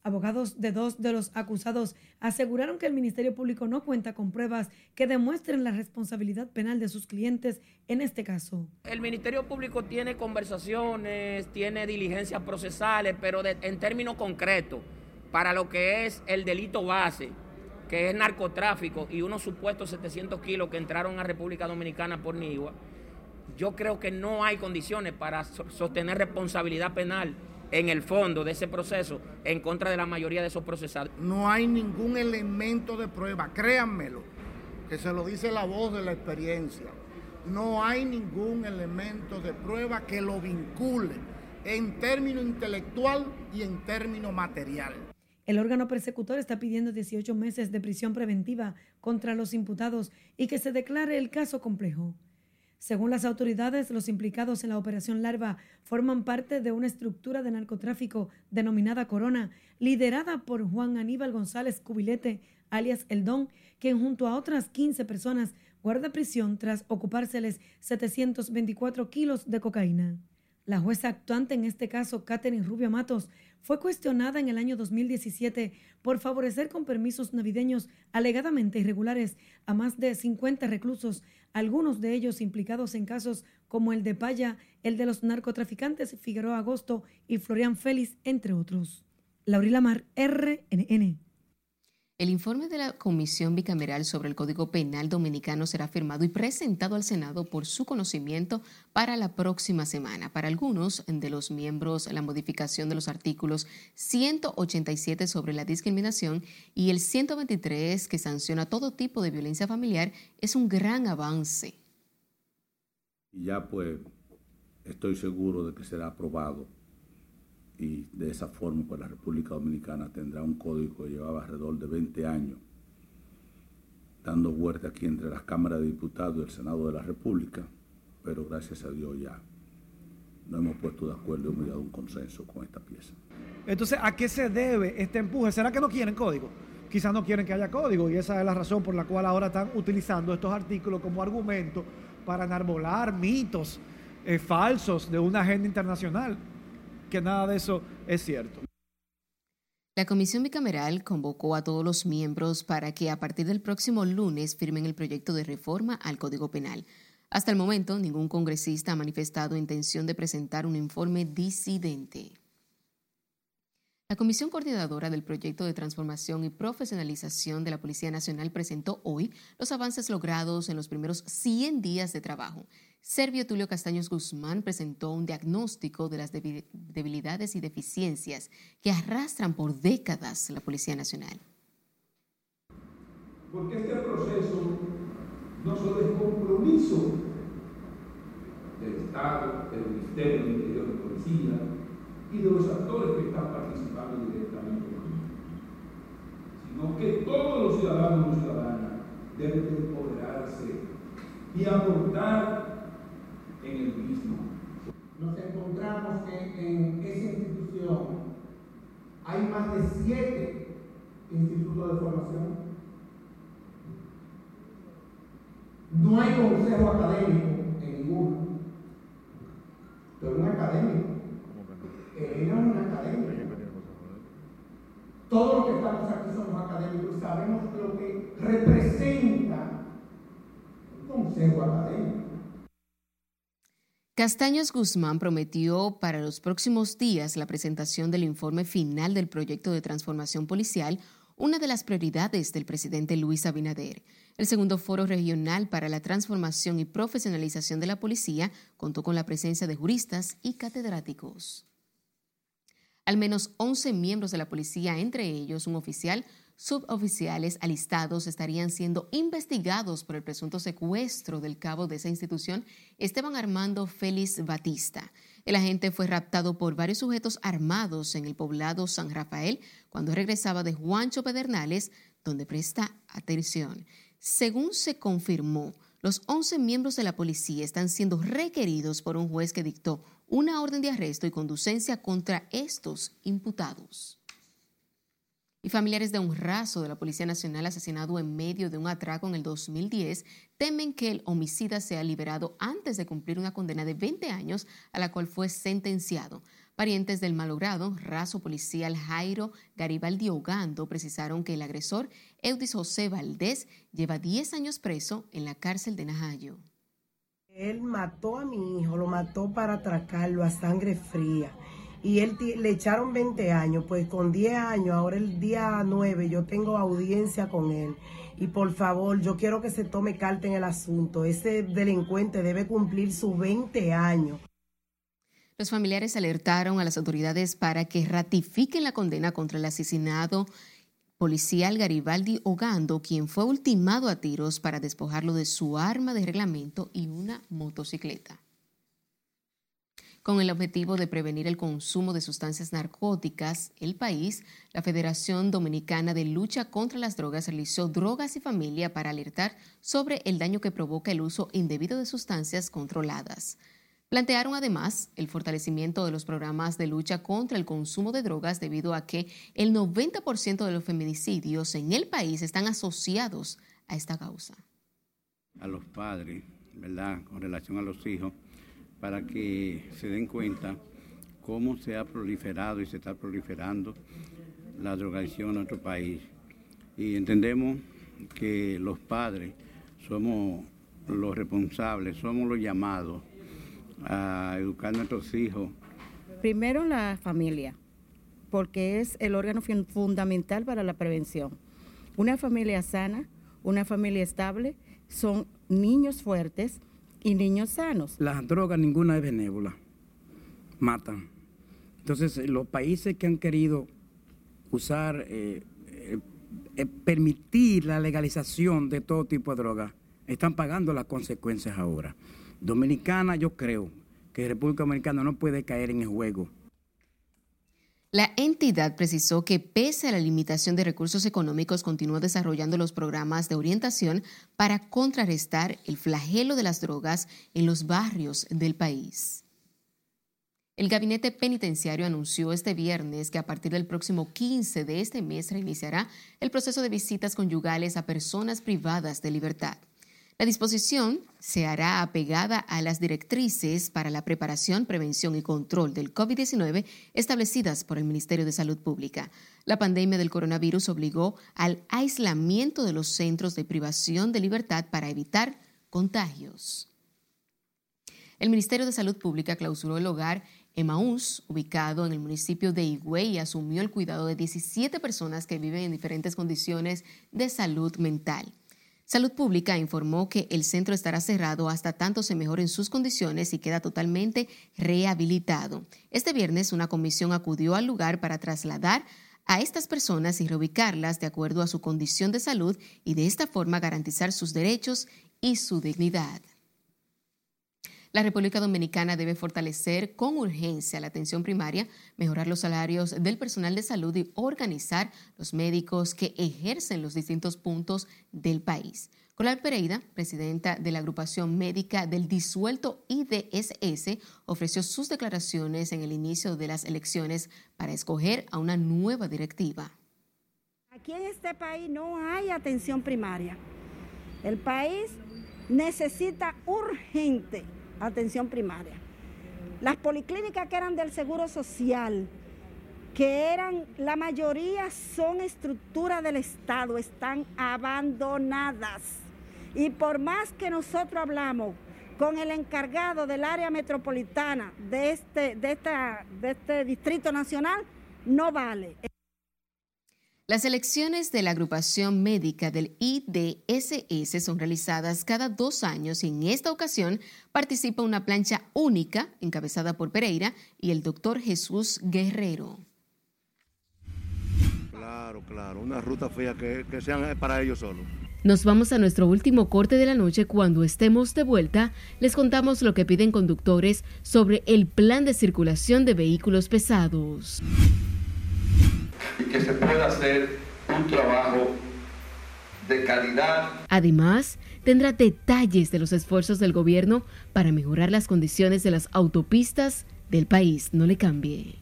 [0.01, 4.69] Abogados de dos de los acusados aseguraron que el Ministerio Público no cuenta con pruebas
[4.95, 8.65] que demuestren la responsabilidad penal de sus clientes en este caso.
[8.85, 14.79] El Ministerio Público tiene conversaciones, tiene diligencias procesales, pero en términos concretos,
[15.31, 17.29] para lo que es el delito base,
[17.89, 22.71] que es narcotráfico, y unos supuestos 700 kilos que entraron a República Dominicana por Nigua,
[23.57, 27.35] yo creo que no hay condiciones para sostener responsabilidad penal
[27.71, 31.11] en el fondo de ese proceso en contra de la mayoría de esos procesados.
[31.19, 34.23] No hay ningún elemento de prueba, créanmelo,
[34.87, 36.87] que se lo dice la voz de la experiencia.
[37.47, 41.15] No hay ningún elemento de prueba que lo vincule
[41.65, 45.08] en término intelectual y en término material.
[45.49, 50.59] El órgano persecutor está pidiendo 18 meses de prisión preventiva contra los imputados y que
[50.59, 52.13] se declare el caso complejo.
[52.77, 57.49] Según las autoridades, los implicados en la operación Larva forman parte de una estructura de
[57.49, 64.35] narcotráfico denominada Corona, liderada por Juan Aníbal González Cubilete, alias El Don, quien junto a
[64.35, 70.19] otras 15 personas guarda prisión tras ocupárseles 724 kilos de cocaína.
[70.69, 73.27] La jueza actuante en este caso, Catherine Rubio Matos,
[73.61, 79.99] fue cuestionada en el año 2017 por favorecer con permisos navideños alegadamente irregulares a más
[79.99, 85.05] de 50 reclusos, algunos de ellos implicados en casos como el de Paya, el de
[85.05, 89.05] los narcotraficantes Figueroa Agosto y Florian Félix, entre otros.
[89.45, 91.28] Laurila Mar, RNN.
[92.19, 96.95] El informe de la Comisión Bicameral sobre el Código Penal Dominicano será firmado y presentado
[96.95, 100.33] al Senado por su conocimiento para la próxima semana.
[100.33, 106.43] Para algunos de los miembros, la modificación de los artículos 187 sobre la discriminación
[106.75, 111.75] y el 123 que sanciona todo tipo de violencia familiar es un gran avance.
[113.31, 113.97] Ya pues
[114.83, 116.67] estoy seguro de que será aprobado
[117.79, 121.87] y de esa forma pues la República Dominicana tendrá un código que llevaba alrededor de
[121.87, 122.57] 20 años
[124.23, 127.65] dando vuelta aquí entre las cámaras de diputados y el Senado de la República,
[128.21, 129.39] pero gracias a Dios ya
[130.49, 133.13] nos hemos puesto de acuerdo y hemos llegado a un consenso con esta pieza.
[133.65, 135.51] Entonces, ¿a qué se debe este empuje?
[135.51, 136.49] ¿Será que no quieren código?
[136.89, 139.47] Quizás no quieren que haya código y esa es la razón por la cual ahora
[139.47, 141.85] están utilizando estos artículos como argumento
[142.25, 143.79] para enarbolar mitos
[144.25, 146.37] eh, falsos de una agenda internacional
[147.09, 148.61] que nada de eso es cierto.
[149.95, 154.55] La Comisión Bicameral convocó a todos los miembros para que a partir del próximo lunes
[154.55, 156.85] firmen el proyecto de reforma al Código Penal.
[157.29, 162.31] Hasta el momento, ningún congresista ha manifestado intención de presentar un informe disidente.
[164.07, 169.31] La Comisión Coordinadora del Proyecto de Transformación y Profesionalización de la Policía Nacional presentó hoy
[169.59, 172.65] los avances logrados en los primeros 100 días de trabajo.
[173.01, 179.73] Servio Tulio Castaños Guzmán presentó un diagnóstico de las debilidades y deficiencias que arrastran por
[179.73, 181.39] décadas la Policía Nacional.
[183.51, 184.77] Porque este proceso
[185.65, 187.13] no solo es compromiso
[188.79, 191.59] del Estado, del Ministerio del Interior de Policía
[192.31, 194.89] y de los actores que están participando directamente
[196.79, 198.91] sino que todos los ciudadanos y ciudadanas
[199.37, 200.81] deben empoderarse
[201.55, 202.68] y aportar
[203.69, 204.35] en el mismo.
[205.19, 208.07] Nos encontramos que en esa institución
[209.25, 210.67] hay más de siete
[211.31, 212.69] instituto de formación.
[215.91, 217.47] No hay consejo académico
[217.81, 218.37] en ninguno.
[220.19, 221.09] Pero un académico.
[222.17, 223.29] Él es un académico.
[225.29, 229.85] Todos los que estamos aquí somos académicos y sabemos lo que representa
[231.01, 232.28] un consejo académico.
[234.19, 239.79] Castaños Guzmán prometió para los próximos días la presentación del informe final del proyecto de
[239.79, 240.99] transformación policial,
[241.37, 244.03] una de las prioridades del presidente Luis Abinader.
[244.35, 249.25] El segundo foro regional para la transformación y profesionalización de la policía contó con la
[249.25, 251.65] presencia de juristas y catedráticos.
[253.05, 256.25] Al menos 11 miembros de la policía, entre ellos un oficial,
[256.59, 262.65] suboficiales alistados estarían siendo investigados por el presunto secuestro del cabo de esa institución,
[262.97, 265.09] Esteban Armando Félix Batista.
[265.45, 270.63] El agente fue raptado por varios sujetos armados en el poblado San Rafael cuando regresaba
[270.63, 271.93] de Juancho Pedernales,
[272.25, 273.85] donde presta atención.
[274.19, 279.53] Según se confirmó, los 11 miembros de la policía están siendo requeridos por un juez
[279.53, 284.18] que dictó una orden de arresto y conducencia contra estos imputados
[285.61, 289.27] y familiares de un raso de la Policía Nacional asesinado en medio de un atraco
[289.27, 290.25] en el 2010
[290.57, 294.99] temen que el homicida sea liberado antes de cumplir una condena de 20 años a
[294.99, 296.43] la cual fue sentenciado.
[296.75, 302.09] Parientes del malogrado raso policial Jairo Garibaldi Ogando precisaron que el agresor,
[302.41, 306.57] Eudis José Valdés, lleva 10 años preso en la cárcel de Najayo.
[307.49, 311.51] Él mató a mi hijo, lo mató para atracarlo a sangre fría
[312.01, 316.45] y él le echaron 20 años, pues con 10 años, ahora el día 9 yo
[316.45, 317.95] tengo audiencia con él.
[318.37, 321.25] Y por favor, yo quiero que se tome carta en el asunto.
[321.25, 324.39] Ese delincuente debe cumplir sus 20 años.
[325.57, 330.45] Los familiares alertaron a las autoridades para que ratifiquen la condena contra el asesinado
[331.17, 336.89] policial Garibaldi Ogando, quien fue ultimado a tiros para despojarlo de su arma de reglamento
[336.93, 338.39] y una motocicleta
[340.29, 346.13] con el objetivo de prevenir el consumo de sustancias narcóticas, el país, la Federación Dominicana
[346.13, 350.69] de Lucha contra las Drogas realizó Drogas y Familia para alertar sobre el daño que
[350.69, 353.57] provoca el uso indebido de sustancias controladas.
[354.09, 358.93] Plantearon además el fortalecimiento de los programas de lucha contra el consumo de drogas debido
[358.93, 363.57] a que el 90% de los feminicidios en el país están asociados
[363.87, 364.53] a esta causa.
[365.59, 366.43] A los padres,
[366.75, 367.23] ¿verdad?
[367.23, 368.31] Con relación a los hijos
[368.99, 370.75] para que se den cuenta
[371.45, 373.95] cómo se ha proliferado y se está proliferando
[374.81, 376.21] la drogadicción en nuestro país.
[376.97, 377.77] Y entendemos
[378.35, 379.53] que los padres
[380.07, 380.63] somos
[381.07, 383.21] los responsables, somos los llamados
[384.05, 385.69] a educar a nuestros hijos.
[386.41, 387.73] Primero la familia,
[388.49, 391.57] porque es el órgano fundamental para la prevención.
[392.15, 393.27] Una familia sana,
[393.63, 394.75] una familia estable,
[395.07, 396.79] son niños fuertes
[397.21, 398.15] y niños sanos.
[398.19, 399.75] Las drogas ninguna es benévola,
[400.79, 401.29] matan.
[401.99, 403.87] Entonces, los países que han querido
[404.71, 405.63] usar, eh,
[406.75, 409.93] eh, permitir la legalización de todo tipo de drogas,
[410.27, 412.15] están pagando las consecuencias ahora.
[412.61, 413.89] Dominicana, yo creo
[414.33, 416.49] que República Dominicana no puede caer en el juego
[418.11, 423.49] la entidad precisó que pese a la limitación de recursos económicos, continúa desarrollando los programas
[423.49, 424.23] de orientación
[424.55, 429.43] para contrarrestar el flagelo de las drogas en los barrios del país.
[430.75, 435.51] El gabinete penitenciario anunció este viernes que a partir del próximo 15 de este mes
[435.51, 436.07] reiniciará
[436.39, 439.77] el proceso de visitas conyugales a personas privadas de libertad.
[440.39, 446.13] La disposición se hará apegada a las directrices para la preparación, prevención y control del
[446.13, 449.31] COVID-19 establecidas por el Ministerio de Salud Pública.
[449.65, 455.09] La pandemia del coronavirus obligó al aislamiento de los centros de privación de libertad para
[455.09, 455.59] evitar
[455.89, 456.87] contagios.
[458.39, 463.31] El Ministerio de Salud Pública clausuró el hogar Emaús, ubicado en el municipio de Higüey,
[463.31, 468.53] y asumió el cuidado de 17 personas que viven en diferentes condiciones de salud mental.
[469.11, 473.57] Salud Pública informó que el centro estará cerrado hasta tanto se mejoren sus condiciones y
[473.57, 474.47] queda totalmente
[474.77, 475.87] rehabilitado.
[476.11, 479.03] Este viernes una comisión acudió al lugar para trasladar
[479.47, 483.47] a estas personas y reubicarlas de acuerdo a su condición de salud y de esta
[483.47, 485.07] forma garantizar sus derechos
[485.41, 486.39] y su dignidad.
[488.11, 491.87] La República Dominicana debe fortalecer con urgencia la atención primaria,
[492.17, 497.55] mejorar los salarios del personal de salud y organizar los médicos que ejercen los distintos
[497.55, 499.11] puntos del país.
[499.35, 506.11] Coral Pereira, presidenta de la agrupación médica del disuelto IDSS, ofreció sus declaraciones en el
[506.11, 509.91] inicio de las elecciones para escoger a una nueva directiva.
[510.89, 513.55] Aquí en este país no hay atención primaria.
[514.43, 515.11] El país
[515.69, 517.63] necesita urgente
[517.99, 518.93] atención primaria.
[519.81, 522.27] Las policlínicas que eran del Seguro Social,
[523.13, 529.01] que eran, la mayoría son estructuras del Estado, están abandonadas.
[529.75, 531.75] Y por más que nosotros hablamos
[532.17, 537.83] con el encargado del área metropolitana de este, de esta, de este Distrito Nacional,
[538.25, 538.97] no vale.
[540.49, 546.41] Las elecciones de la agrupación médica del IDSS son realizadas cada dos años y en
[546.41, 547.19] esta ocasión
[547.51, 552.79] participa una plancha única encabezada por Pereira y el doctor Jesús Guerrero.
[554.89, 558.07] Claro, claro, una ruta fría que, que sean para ellos solos.
[558.43, 560.45] Nos vamos a nuestro último corte de la noche.
[560.45, 566.05] Cuando estemos de vuelta, les contamos lo que piden conductores sobre el plan de circulación
[566.05, 567.61] de vehículos pesados
[569.39, 570.59] y que se pueda hacer
[570.89, 571.75] un trabajo
[572.87, 573.69] de calidad.
[573.87, 577.23] Además, tendrá detalles de los esfuerzos del gobierno
[577.53, 580.89] para mejorar las condiciones de las autopistas del país.
[580.91, 581.79] No le cambie.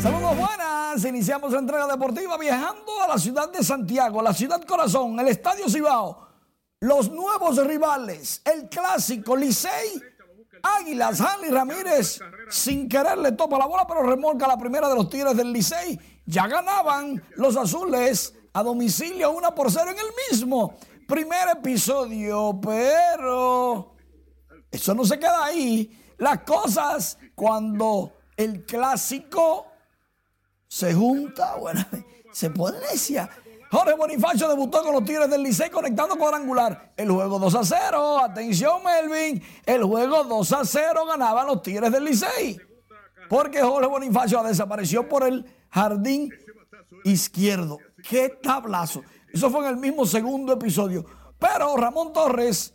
[0.00, 5.20] Saludos buenas, iniciamos la entrega deportiva viajando a la ciudad de Santiago, la ciudad corazón,
[5.20, 6.31] el Estadio Cibao
[6.82, 10.02] los nuevos rivales, el clásico Licey,
[10.64, 12.18] Águilas, Hanley Ramírez,
[12.50, 15.98] sin querer le topa la bola, pero remolca la primera de los Tigres del Licey.
[16.26, 20.76] Ya ganaban los azules a domicilio una por cero en el mismo
[21.06, 23.94] primer episodio, pero
[24.68, 26.14] eso no se queda ahí.
[26.18, 29.66] Las cosas cuando el clásico
[30.66, 31.86] se junta, bueno,
[32.32, 33.30] se pone necia.
[33.72, 36.92] Jorge Bonifacio debutó con los Tigres del Licey conectando cuadrangular.
[36.94, 38.18] El juego 2 a 0.
[38.18, 39.42] Atención, Melvin.
[39.64, 42.60] El juego 2 a 0 ganaban los Tigres del Licey.
[43.30, 46.28] Porque Jorge Bonifacio desapareció por el jardín
[47.04, 47.78] izquierdo.
[48.06, 49.04] ¡Qué tablazo!
[49.32, 51.06] Eso fue en el mismo segundo episodio.
[51.38, 52.74] Pero Ramón Torres,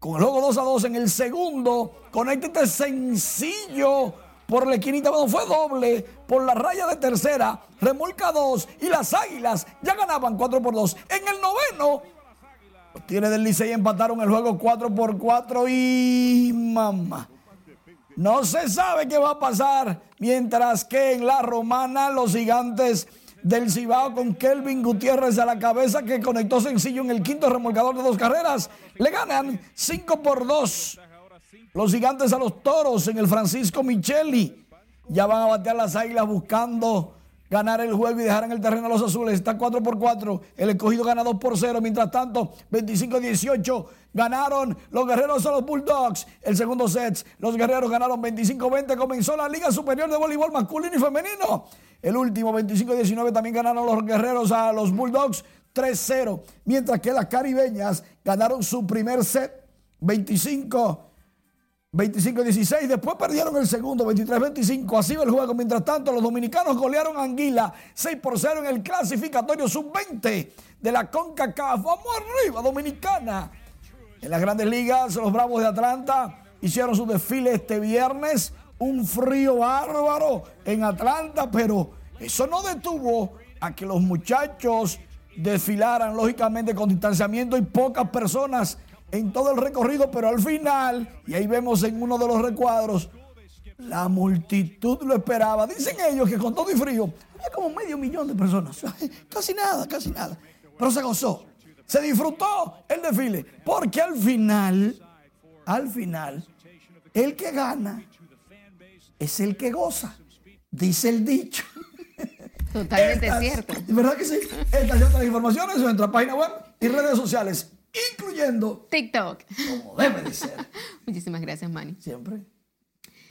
[0.00, 4.14] con el juego 2 a 2 en el segundo, conecta este sencillo
[4.46, 9.14] por la esquinita, bueno, fue doble por la raya de tercera, remolca dos y las
[9.14, 10.96] águilas ya ganaban 4 por 2.
[11.08, 12.02] En el noveno,
[12.94, 17.28] los Tigres del Licey empataron el juego 4 por 4 y mamá.
[18.16, 23.08] No se sabe qué va a pasar, mientras que en la romana los gigantes
[23.42, 27.96] del Cibao con Kelvin Gutiérrez a la cabeza que conectó sencillo en el quinto remolcador
[27.96, 31.00] de dos carreras, le ganan 5 por 2
[31.72, 34.66] los gigantes a los toros en el Francisco Micheli.
[35.08, 37.14] Ya van a batear las águilas buscando
[37.50, 39.34] ganar el juego y dejar en el terreno a los azules.
[39.34, 40.40] Está 4 por 4.
[40.56, 41.80] El escogido gana 2 por 0.
[41.80, 46.26] Mientras tanto, 25-18 ganaron los guerreros a los Bulldogs.
[46.42, 48.96] El segundo set, los guerreros ganaron 25-20.
[48.96, 51.66] Comenzó la Liga Superior de Voleibol Masculino y Femenino.
[52.02, 55.44] El último, 25-19, también ganaron los guerreros a los Bulldogs
[55.74, 56.42] 3-0.
[56.64, 59.64] Mientras que las caribeñas ganaron su primer set
[60.00, 61.13] 25
[61.94, 65.54] 25-16, después perdieron el segundo, 23-25, así va el juego.
[65.54, 70.92] Mientras tanto, los dominicanos golearon a Anguila 6 por 0 en el clasificatorio sub-20 de
[70.92, 71.84] la CONCACAF.
[71.84, 73.50] Vamos arriba, Dominicana.
[74.20, 78.52] En las grandes ligas, los Bravos de Atlanta hicieron su desfile este viernes.
[78.78, 84.98] Un frío bárbaro en Atlanta, pero eso no detuvo a que los muchachos
[85.36, 88.78] desfilaran, lógicamente, con distanciamiento y pocas personas
[89.18, 93.10] en todo el recorrido, pero al final, y ahí vemos en uno de los recuadros,
[93.78, 95.66] la multitud lo esperaba.
[95.66, 98.82] Dicen ellos que con todo y frío, había como medio millón de personas.
[99.28, 100.38] Casi nada, casi nada.
[100.76, 101.46] Pero se gozó.
[101.86, 103.44] Se disfrutó el desfile.
[103.64, 104.96] Porque al final,
[105.66, 106.44] al final,
[107.12, 108.02] el que gana
[109.18, 110.16] es el que goza.
[110.70, 111.62] Dice el dicho.
[112.72, 113.74] Totalmente cierto.
[113.88, 114.38] ¿Verdad que sí?
[114.72, 116.50] Estas y otras informaciones en nuestra página web
[116.80, 117.70] y redes sociales
[118.12, 119.42] incluyendo TikTok.
[119.68, 120.54] Como debe de ser.
[121.06, 121.96] Muchísimas gracias, Manny.
[122.00, 122.44] Siempre.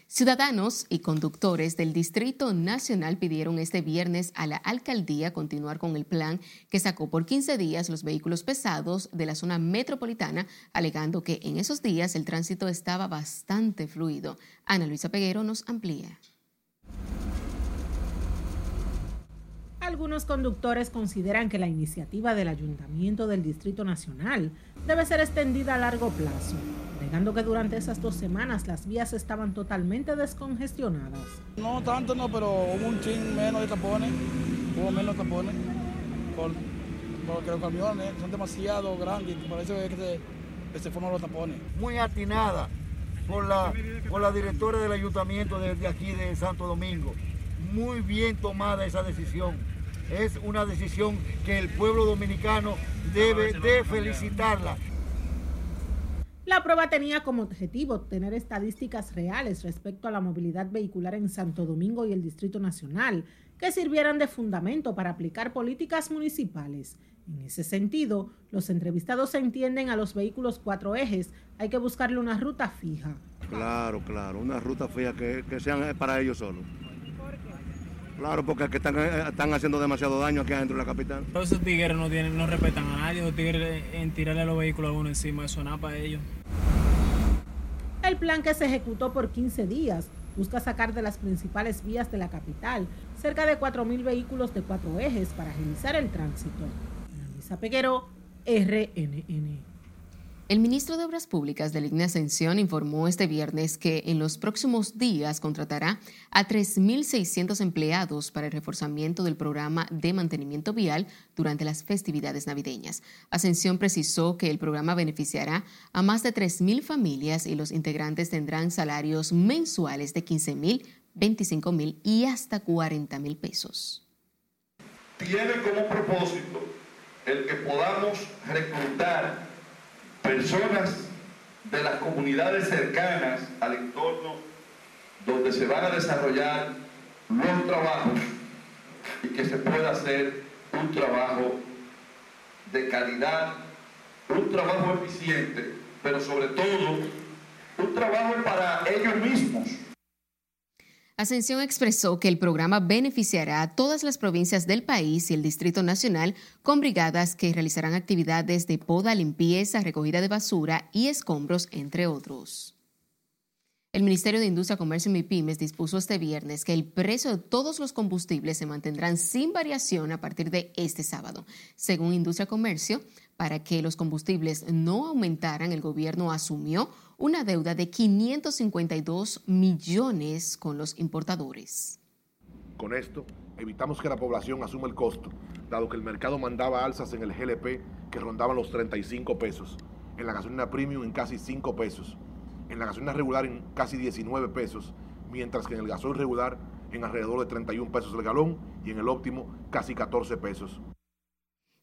[0.07, 6.05] Ciudadanos y conductores del Distrito Nacional pidieron este viernes a la alcaldía continuar con el
[6.05, 6.39] plan
[6.69, 11.57] que sacó por 15 días los vehículos pesados de la zona metropolitana, alegando que en
[11.57, 14.37] esos días el tránsito estaba bastante fluido.
[14.65, 16.19] Ana Luisa Peguero nos amplía.
[19.83, 24.49] Algunos conductores consideran que la iniciativa del Ayuntamiento del Distrito Nacional
[24.87, 26.55] debe ser extendida a largo plazo,
[27.01, 31.19] alegando que durante esas dos semanas las vías estaban totalmente descongestionadas.
[31.57, 34.09] No tanto, no, pero hubo un chin menos de tapones,
[34.79, 35.53] hubo menos tapones,
[36.37, 36.51] por,
[37.27, 41.57] porque los camiones son demasiado grandes, por eso es que se forman los tapones.
[41.77, 42.69] Muy atinada
[43.27, 43.73] por la,
[44.09, 47.13] por la directora del ayuntamiento de, de aquí de Santo Domingo.
[47.73, 49.72] Muy bien tomada esa decisión.
[50.19, 52.75] Es una decisión que el pueblo dominicano
[53.15, 54.77] debe de felicitarla.
[56.45, 61.65] La prueba tenía como objetivo tener estadísticas reales respecto a la movilidad vehicular en Santo
[61.65, 63.25] Domingo y el Distrito Nacional,
[63.57, 66.97] que sirvieran de fundamento para aplicar políticas municipales.
[67.27, 72.37] En ese sentido, los entrevistados entienden a los vehículos cuatro ejes, hay que buscarle una
[72.37, 73.15] ruta fija.
[73.49, 76.65] Claro, claro, una ruta fija que, que sean para ellos solos.
[78.17, 81.23] Claro, porque aquí están, eh, están haciendo demasiado daño aquí adentro de la capital.
[81.33, 84.89] Todos esos tigres no, tienen, no respetan a nadie, los tigres en tirarle los vehículos
[84.89, 86.21] a uno encima, eso nada para ellos.
[88.03, 92.17] El plan que se ejecutó por 15 días busca sacar de las principales vías de
[92.17, 92.87] la capital
[93.21, 96.65] cerca de 4.000 vehículos de cuatro ejes para agilizar el tránsito.
[97.35, 98.09] Luisa Peguero,
[98.45, 99.72] RNN.
[100.53, 104.99] El ministro de Obras Públicas de Línea Ascensión informó este viernes que en los próximos
[104.99, 105.99] días contratará
[106.29, 113.01] a 3.600 empleados para el reforzamiento del programa de mantenimiento vial durante las festividades navideñas.
[113.31, 118.69] Ascensión precisó que el programa beneficiará a más de 3.000 familias y los integrantes tendrán
[118.69, 120.85] salarios mensuales de 15.000,
[121.15, 124.07] 25.000 y hasta 40.000 pesos.
[125.17, 126.63] Tiene como propósito
[127.25, 129.52] el que podamos reclutar
[130.23, 131.07] personas
[131.65, 134.35] de las comunidades cercanas al entorno
[135.25, 136.69] donde se van a desarrollar
[137.29, 138.19] los trabajos
[139.21, 140.43] y que se pueda hacer
[140.73, 141.59] un trabajo
[142.71, 143.53] de calidad,
[144.29, 146.99] un trabajo eficiente, pero sobre todo
[147.77, 149.67] un trabajo para ellos mismos,
[151.15, 155.83] Ascensión expresó que el programa beneficiará a todas las provincias del país y el Distrito
[155.83, 156.33] Nacional
[156.63, 162.73] con brigadas que realizarán actividades de poda, limpieza, recogida de basura y escombros, entre otros.
[163.91, 167.77] El Ministerio de Industria, Comercio y MIPIMES dispuso este viernes que el precio de todos
[167.77, 171.45] los combustibles se mantendrán sin variación a partir de este sábado.
[171.75, 173.03] Según Industria Comercio,
[173.37, 176.89] para que los combustibles no aumentaran, el gobierno asumió
[177.23, 182.01] una deuda de 552 millones con los importadores.
[182.75, 183.25] Con esto,
[183.57, 185.29] evitamos que la población asuma el costo,
[185.69, 189.77] dado que el mercado mandaba alzas en el GLP que rondaban los 35 pesos,
[190.17, 192.17] en la gasolina premium en casi 5 pesos,
[192.67, 194.93] en la gasolina regular en casi 19 pesos,
[195.31, 196.57] mientras que en el gasoil regular
[196.91, 200.81] en alrededor de 31 pesos el galón y en el óptimo casi 14 pesos.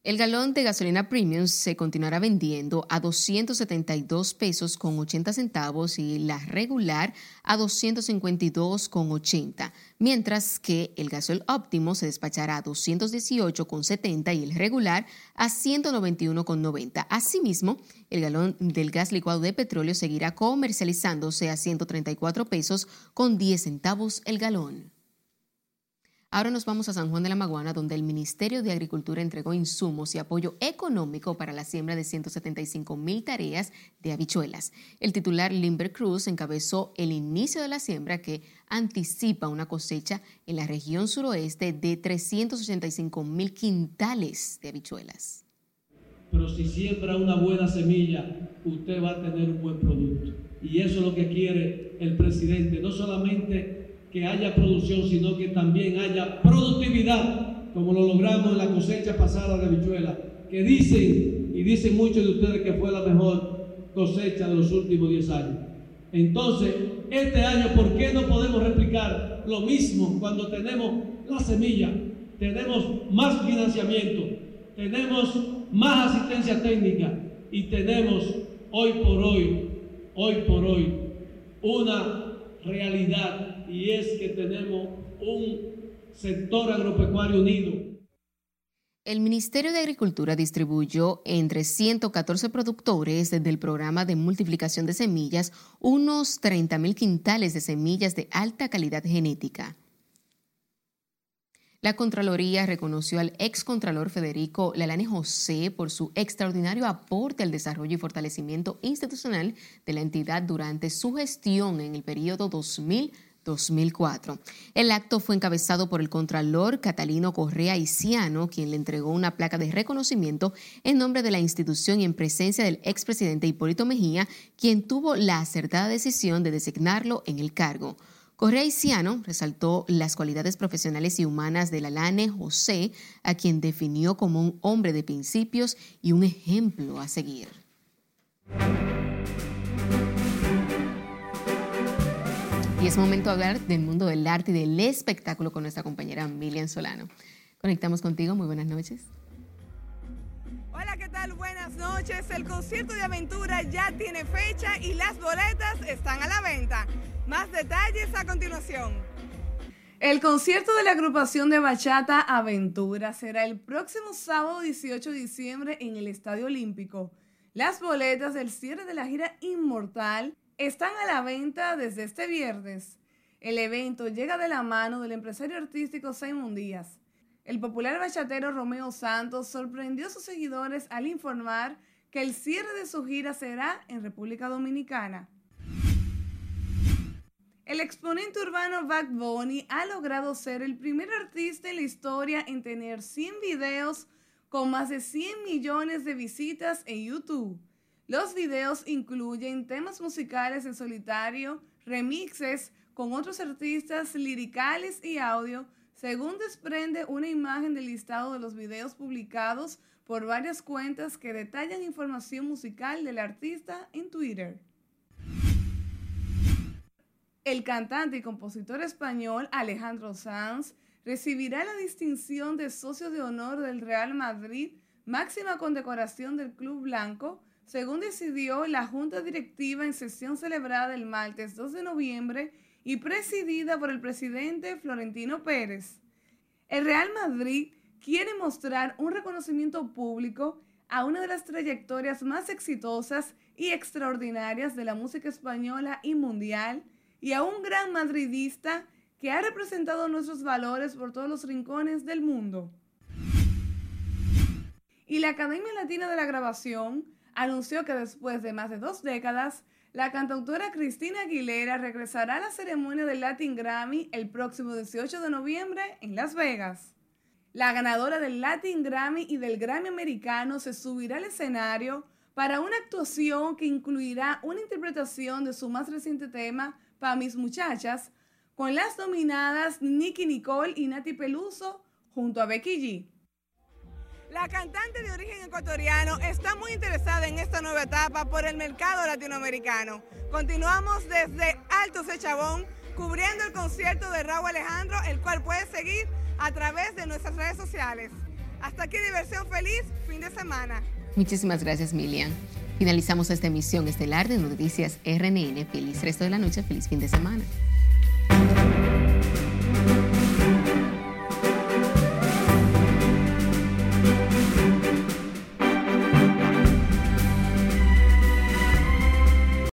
[0.03, 6.17] El galón de gasolina premium se continuará vendiendo a 272 pesos con 80 centavos y
[6.17, 13.67] la regular a 252 con 80, mientras que el gasol óptimo se despachará a 218
[13.67, 17.01] con 70 y el regular a 191 con 90.
[17.03, 17.77] Asimismo,
[18.09, 24.23] el galón del gas licuado de petróleo seguirá comercializándose a 134 pesos con 10 centavos
[24.25, 24.91] el galón.
[26.33, 29.53] Ahora nos vamos a San Juan de la Maguana, donde el Ministerio de Agricultura entregó
[29.53, 34.71] insumos y apoyo económico para la siembra de 175 mil tareas de habichuelas.
[35.01, 40.55] El titular Limber Cruz encabezó el inicio de la siembra que anticipa una cosecha en
[40.55, 45.43] la región suroeste de 385 mil quintales de habichuelas.
[46.31, 50.31] Pero si siembra una buena semilla, usted va a tener un buen producto.
[50.61, 53.80] Y eso es lo que quiere el presidente, no solamente
[54.11, 59.57] que haya producción, sino que también haya productividad, como lo logramos en la cosecha pasada
[59.57, 60.17] de habichuela,
[60.49, 65.09] que dicen, y dicen muchos de ustedes que fue la mejor cosecha de los últimos
[65.09, 65.57] 10 años.
[66.11, 66.75] Entonces,
[67.09, 70.91] este año, ¿por qué no podemos replicar lo mismo cuando tenemos
[71.29, 71.89] la semilla?
[72.37, 74.23] Tenemos más financiamiento,
[74.75, 75.35] tenemos
[75.71, 77.17] más asistencia técnica
[77.51, 78.25] y tenemos
[78.71, 79.69] hoy por hoy,
[80.15, 80.87] hoy por hoy,
[81.61, 82.25] una
[82.65, 84.89] realidad y es que tenemos
[85.21, 87.91] un sector agropecuario unido.
[89.03, 96.39] El Ministerio de Agricultura distribuyó entre 114 productores del programa de multiplicación de semillas unos
[96.39, 99.75] 30 mil quintales de semillas de alta calidad genética.
[101.83, 107.99] La Contraloría reconoció al excontralor Federico Lalane José por su extraordinario aporte al desarrollo y
[107.99, 113.13] fortalecimiento institucional de la entidad durante su gestión en el periodo 2000
[113.43, 114.39] 2004.
[114.73, 119.57] El acto fue encabezado por el Contralor Catalino Correa Isiano, quien le entregó una placa
[119.57, 124.27] de reconocimiento en nombre de la institución y en presencia del expresidente Hipólito Mejía,
[124.57, 127.97] quien tuvo la acertada decisión de designarlo en el cargo.
[128.41, 134.41] Correa Isiano resaltó las cualidades profesionales y humanas de Lalane José, a quien definió como
[134.41, 137.49] un hombre de principios y un ejemplo a seguir.
[142.81, 146.27] Y es momento de hablar del mundo del arte y del espectáculo con nuestra compañera
[146.27, 147.07] Milian Solano.
[147.59, 149.03] Conectamos contigo, muy buenas noches.
[150.73, 151.33] Hola, ¿qué tal?
[151.33, 152.27] Buenas noches.
[152.31, 156.87] El concierto de aventura ya tiene fecha y las boletas están a la venta.
[157.27, 158.93] Más detalles a continuación.
[159.99, 165.77] El concierto de la agrupación de Bachata Aventura será el próximo sábado 18 de diciembre
[165.81, 167.11] en el Estadio Olímpico.
[167.53, 172.99] Las boletas del cierre de la gira Inmortal están a la venta desde este viernes.
[173.39, 176.99] El evento llega de la mano del empresario artístico Simon Díaz.
[177.45, 181.79] El popular bachatero Romeo Santos sorprendió a sus seguidores al informar
[182.11, 185.27] que el cierre de su gira será en República Dominicana.
[187.65, 192.61] El exponente urbano Bad Bunny ha logrado ser el primer artista en la historia en
[192.61, 194.07] tener 100 videos
[194.49, 197.59] con más de 100 millones de visitas en YouTube.
[198.07, 206.37] Los videos incluyen temas musicales en solitario, remixes con otros artistas liricales y audio, según
[206.37, 212.47] desprende una imagen del listado de los videos publicados por varias cuentas que detallan información
[212.47, 214.59] musical del artista en Twitter.
[217.43, 220.75] El cantante y compositor español Alejandro Sanz
[221.05, 224.73] recibirá la distinción de socio de honor del Real Madrid,
[225.05, 231.55] máxima condecoración del Club Blanco, según decidió la Junta Directiva en sesión celebrada el martes
[231.55, 232.53] 2 de noviembre
[232.83, 236.01] y presidida por el presidente Florentino Pérez.
[236.67, 243.33] El Real Madrid quiere mostrar un reconocimiento público a una de las trayectorias más exitosas
[243.55, 246.83] y extraordinarias de la música española y mundial
[247.21, 248.85] y a un gran madridista
[249.19, 252.71] que ha representado nuestros valores por todos los rincones del mundo.
[255.05, 257.05] Y la Academia Latina de la Grabación
[257.35, 259.63] anunció que después de más de dos décadas,
[259.93, 265.29] la cantautora Cristina Aguilera regresará a la ceremonia del Latin Grammy el próximo 18 de
[265.29, 266.93] noviembre en Las Vegas.
[267.53, 272.77] La ganadora del Latin Grammy y del Grammy americano se subirá al escenario para una
[272.77, 278.11] actuación que incluirá una interpretación de su más reciente tema, Pa' mis muchachas,
[278.55, 283.10] con las dominadas Nicky Nicole y Nati Peluso junto a Becky G.
[284.31, 289.05] La cantante de origen ecuatoriano está muy interesada en esta nueva etapa por el mercado
[289.05, 290.01] latinoamericano.
[290.31, 292.65] Continuamos desde Alto Sechabón
[292.95, 296.07] cubriendo el concierto de Raúl Alejandro, el cual puedes seguir
[296.37, 298.09] a través de nuestras redes sociales.
[298.61, 300.81] Hasta aquí diversión feliz, fin de semana.
[301.17, 302.31] Muchísimas gracias, Milian.
[302.79, 305.65] Finalizamos esta emisión estelar de Noticias RNN.
[305.65, 307.43] Feliz resto de la noche, feliz fin de semana.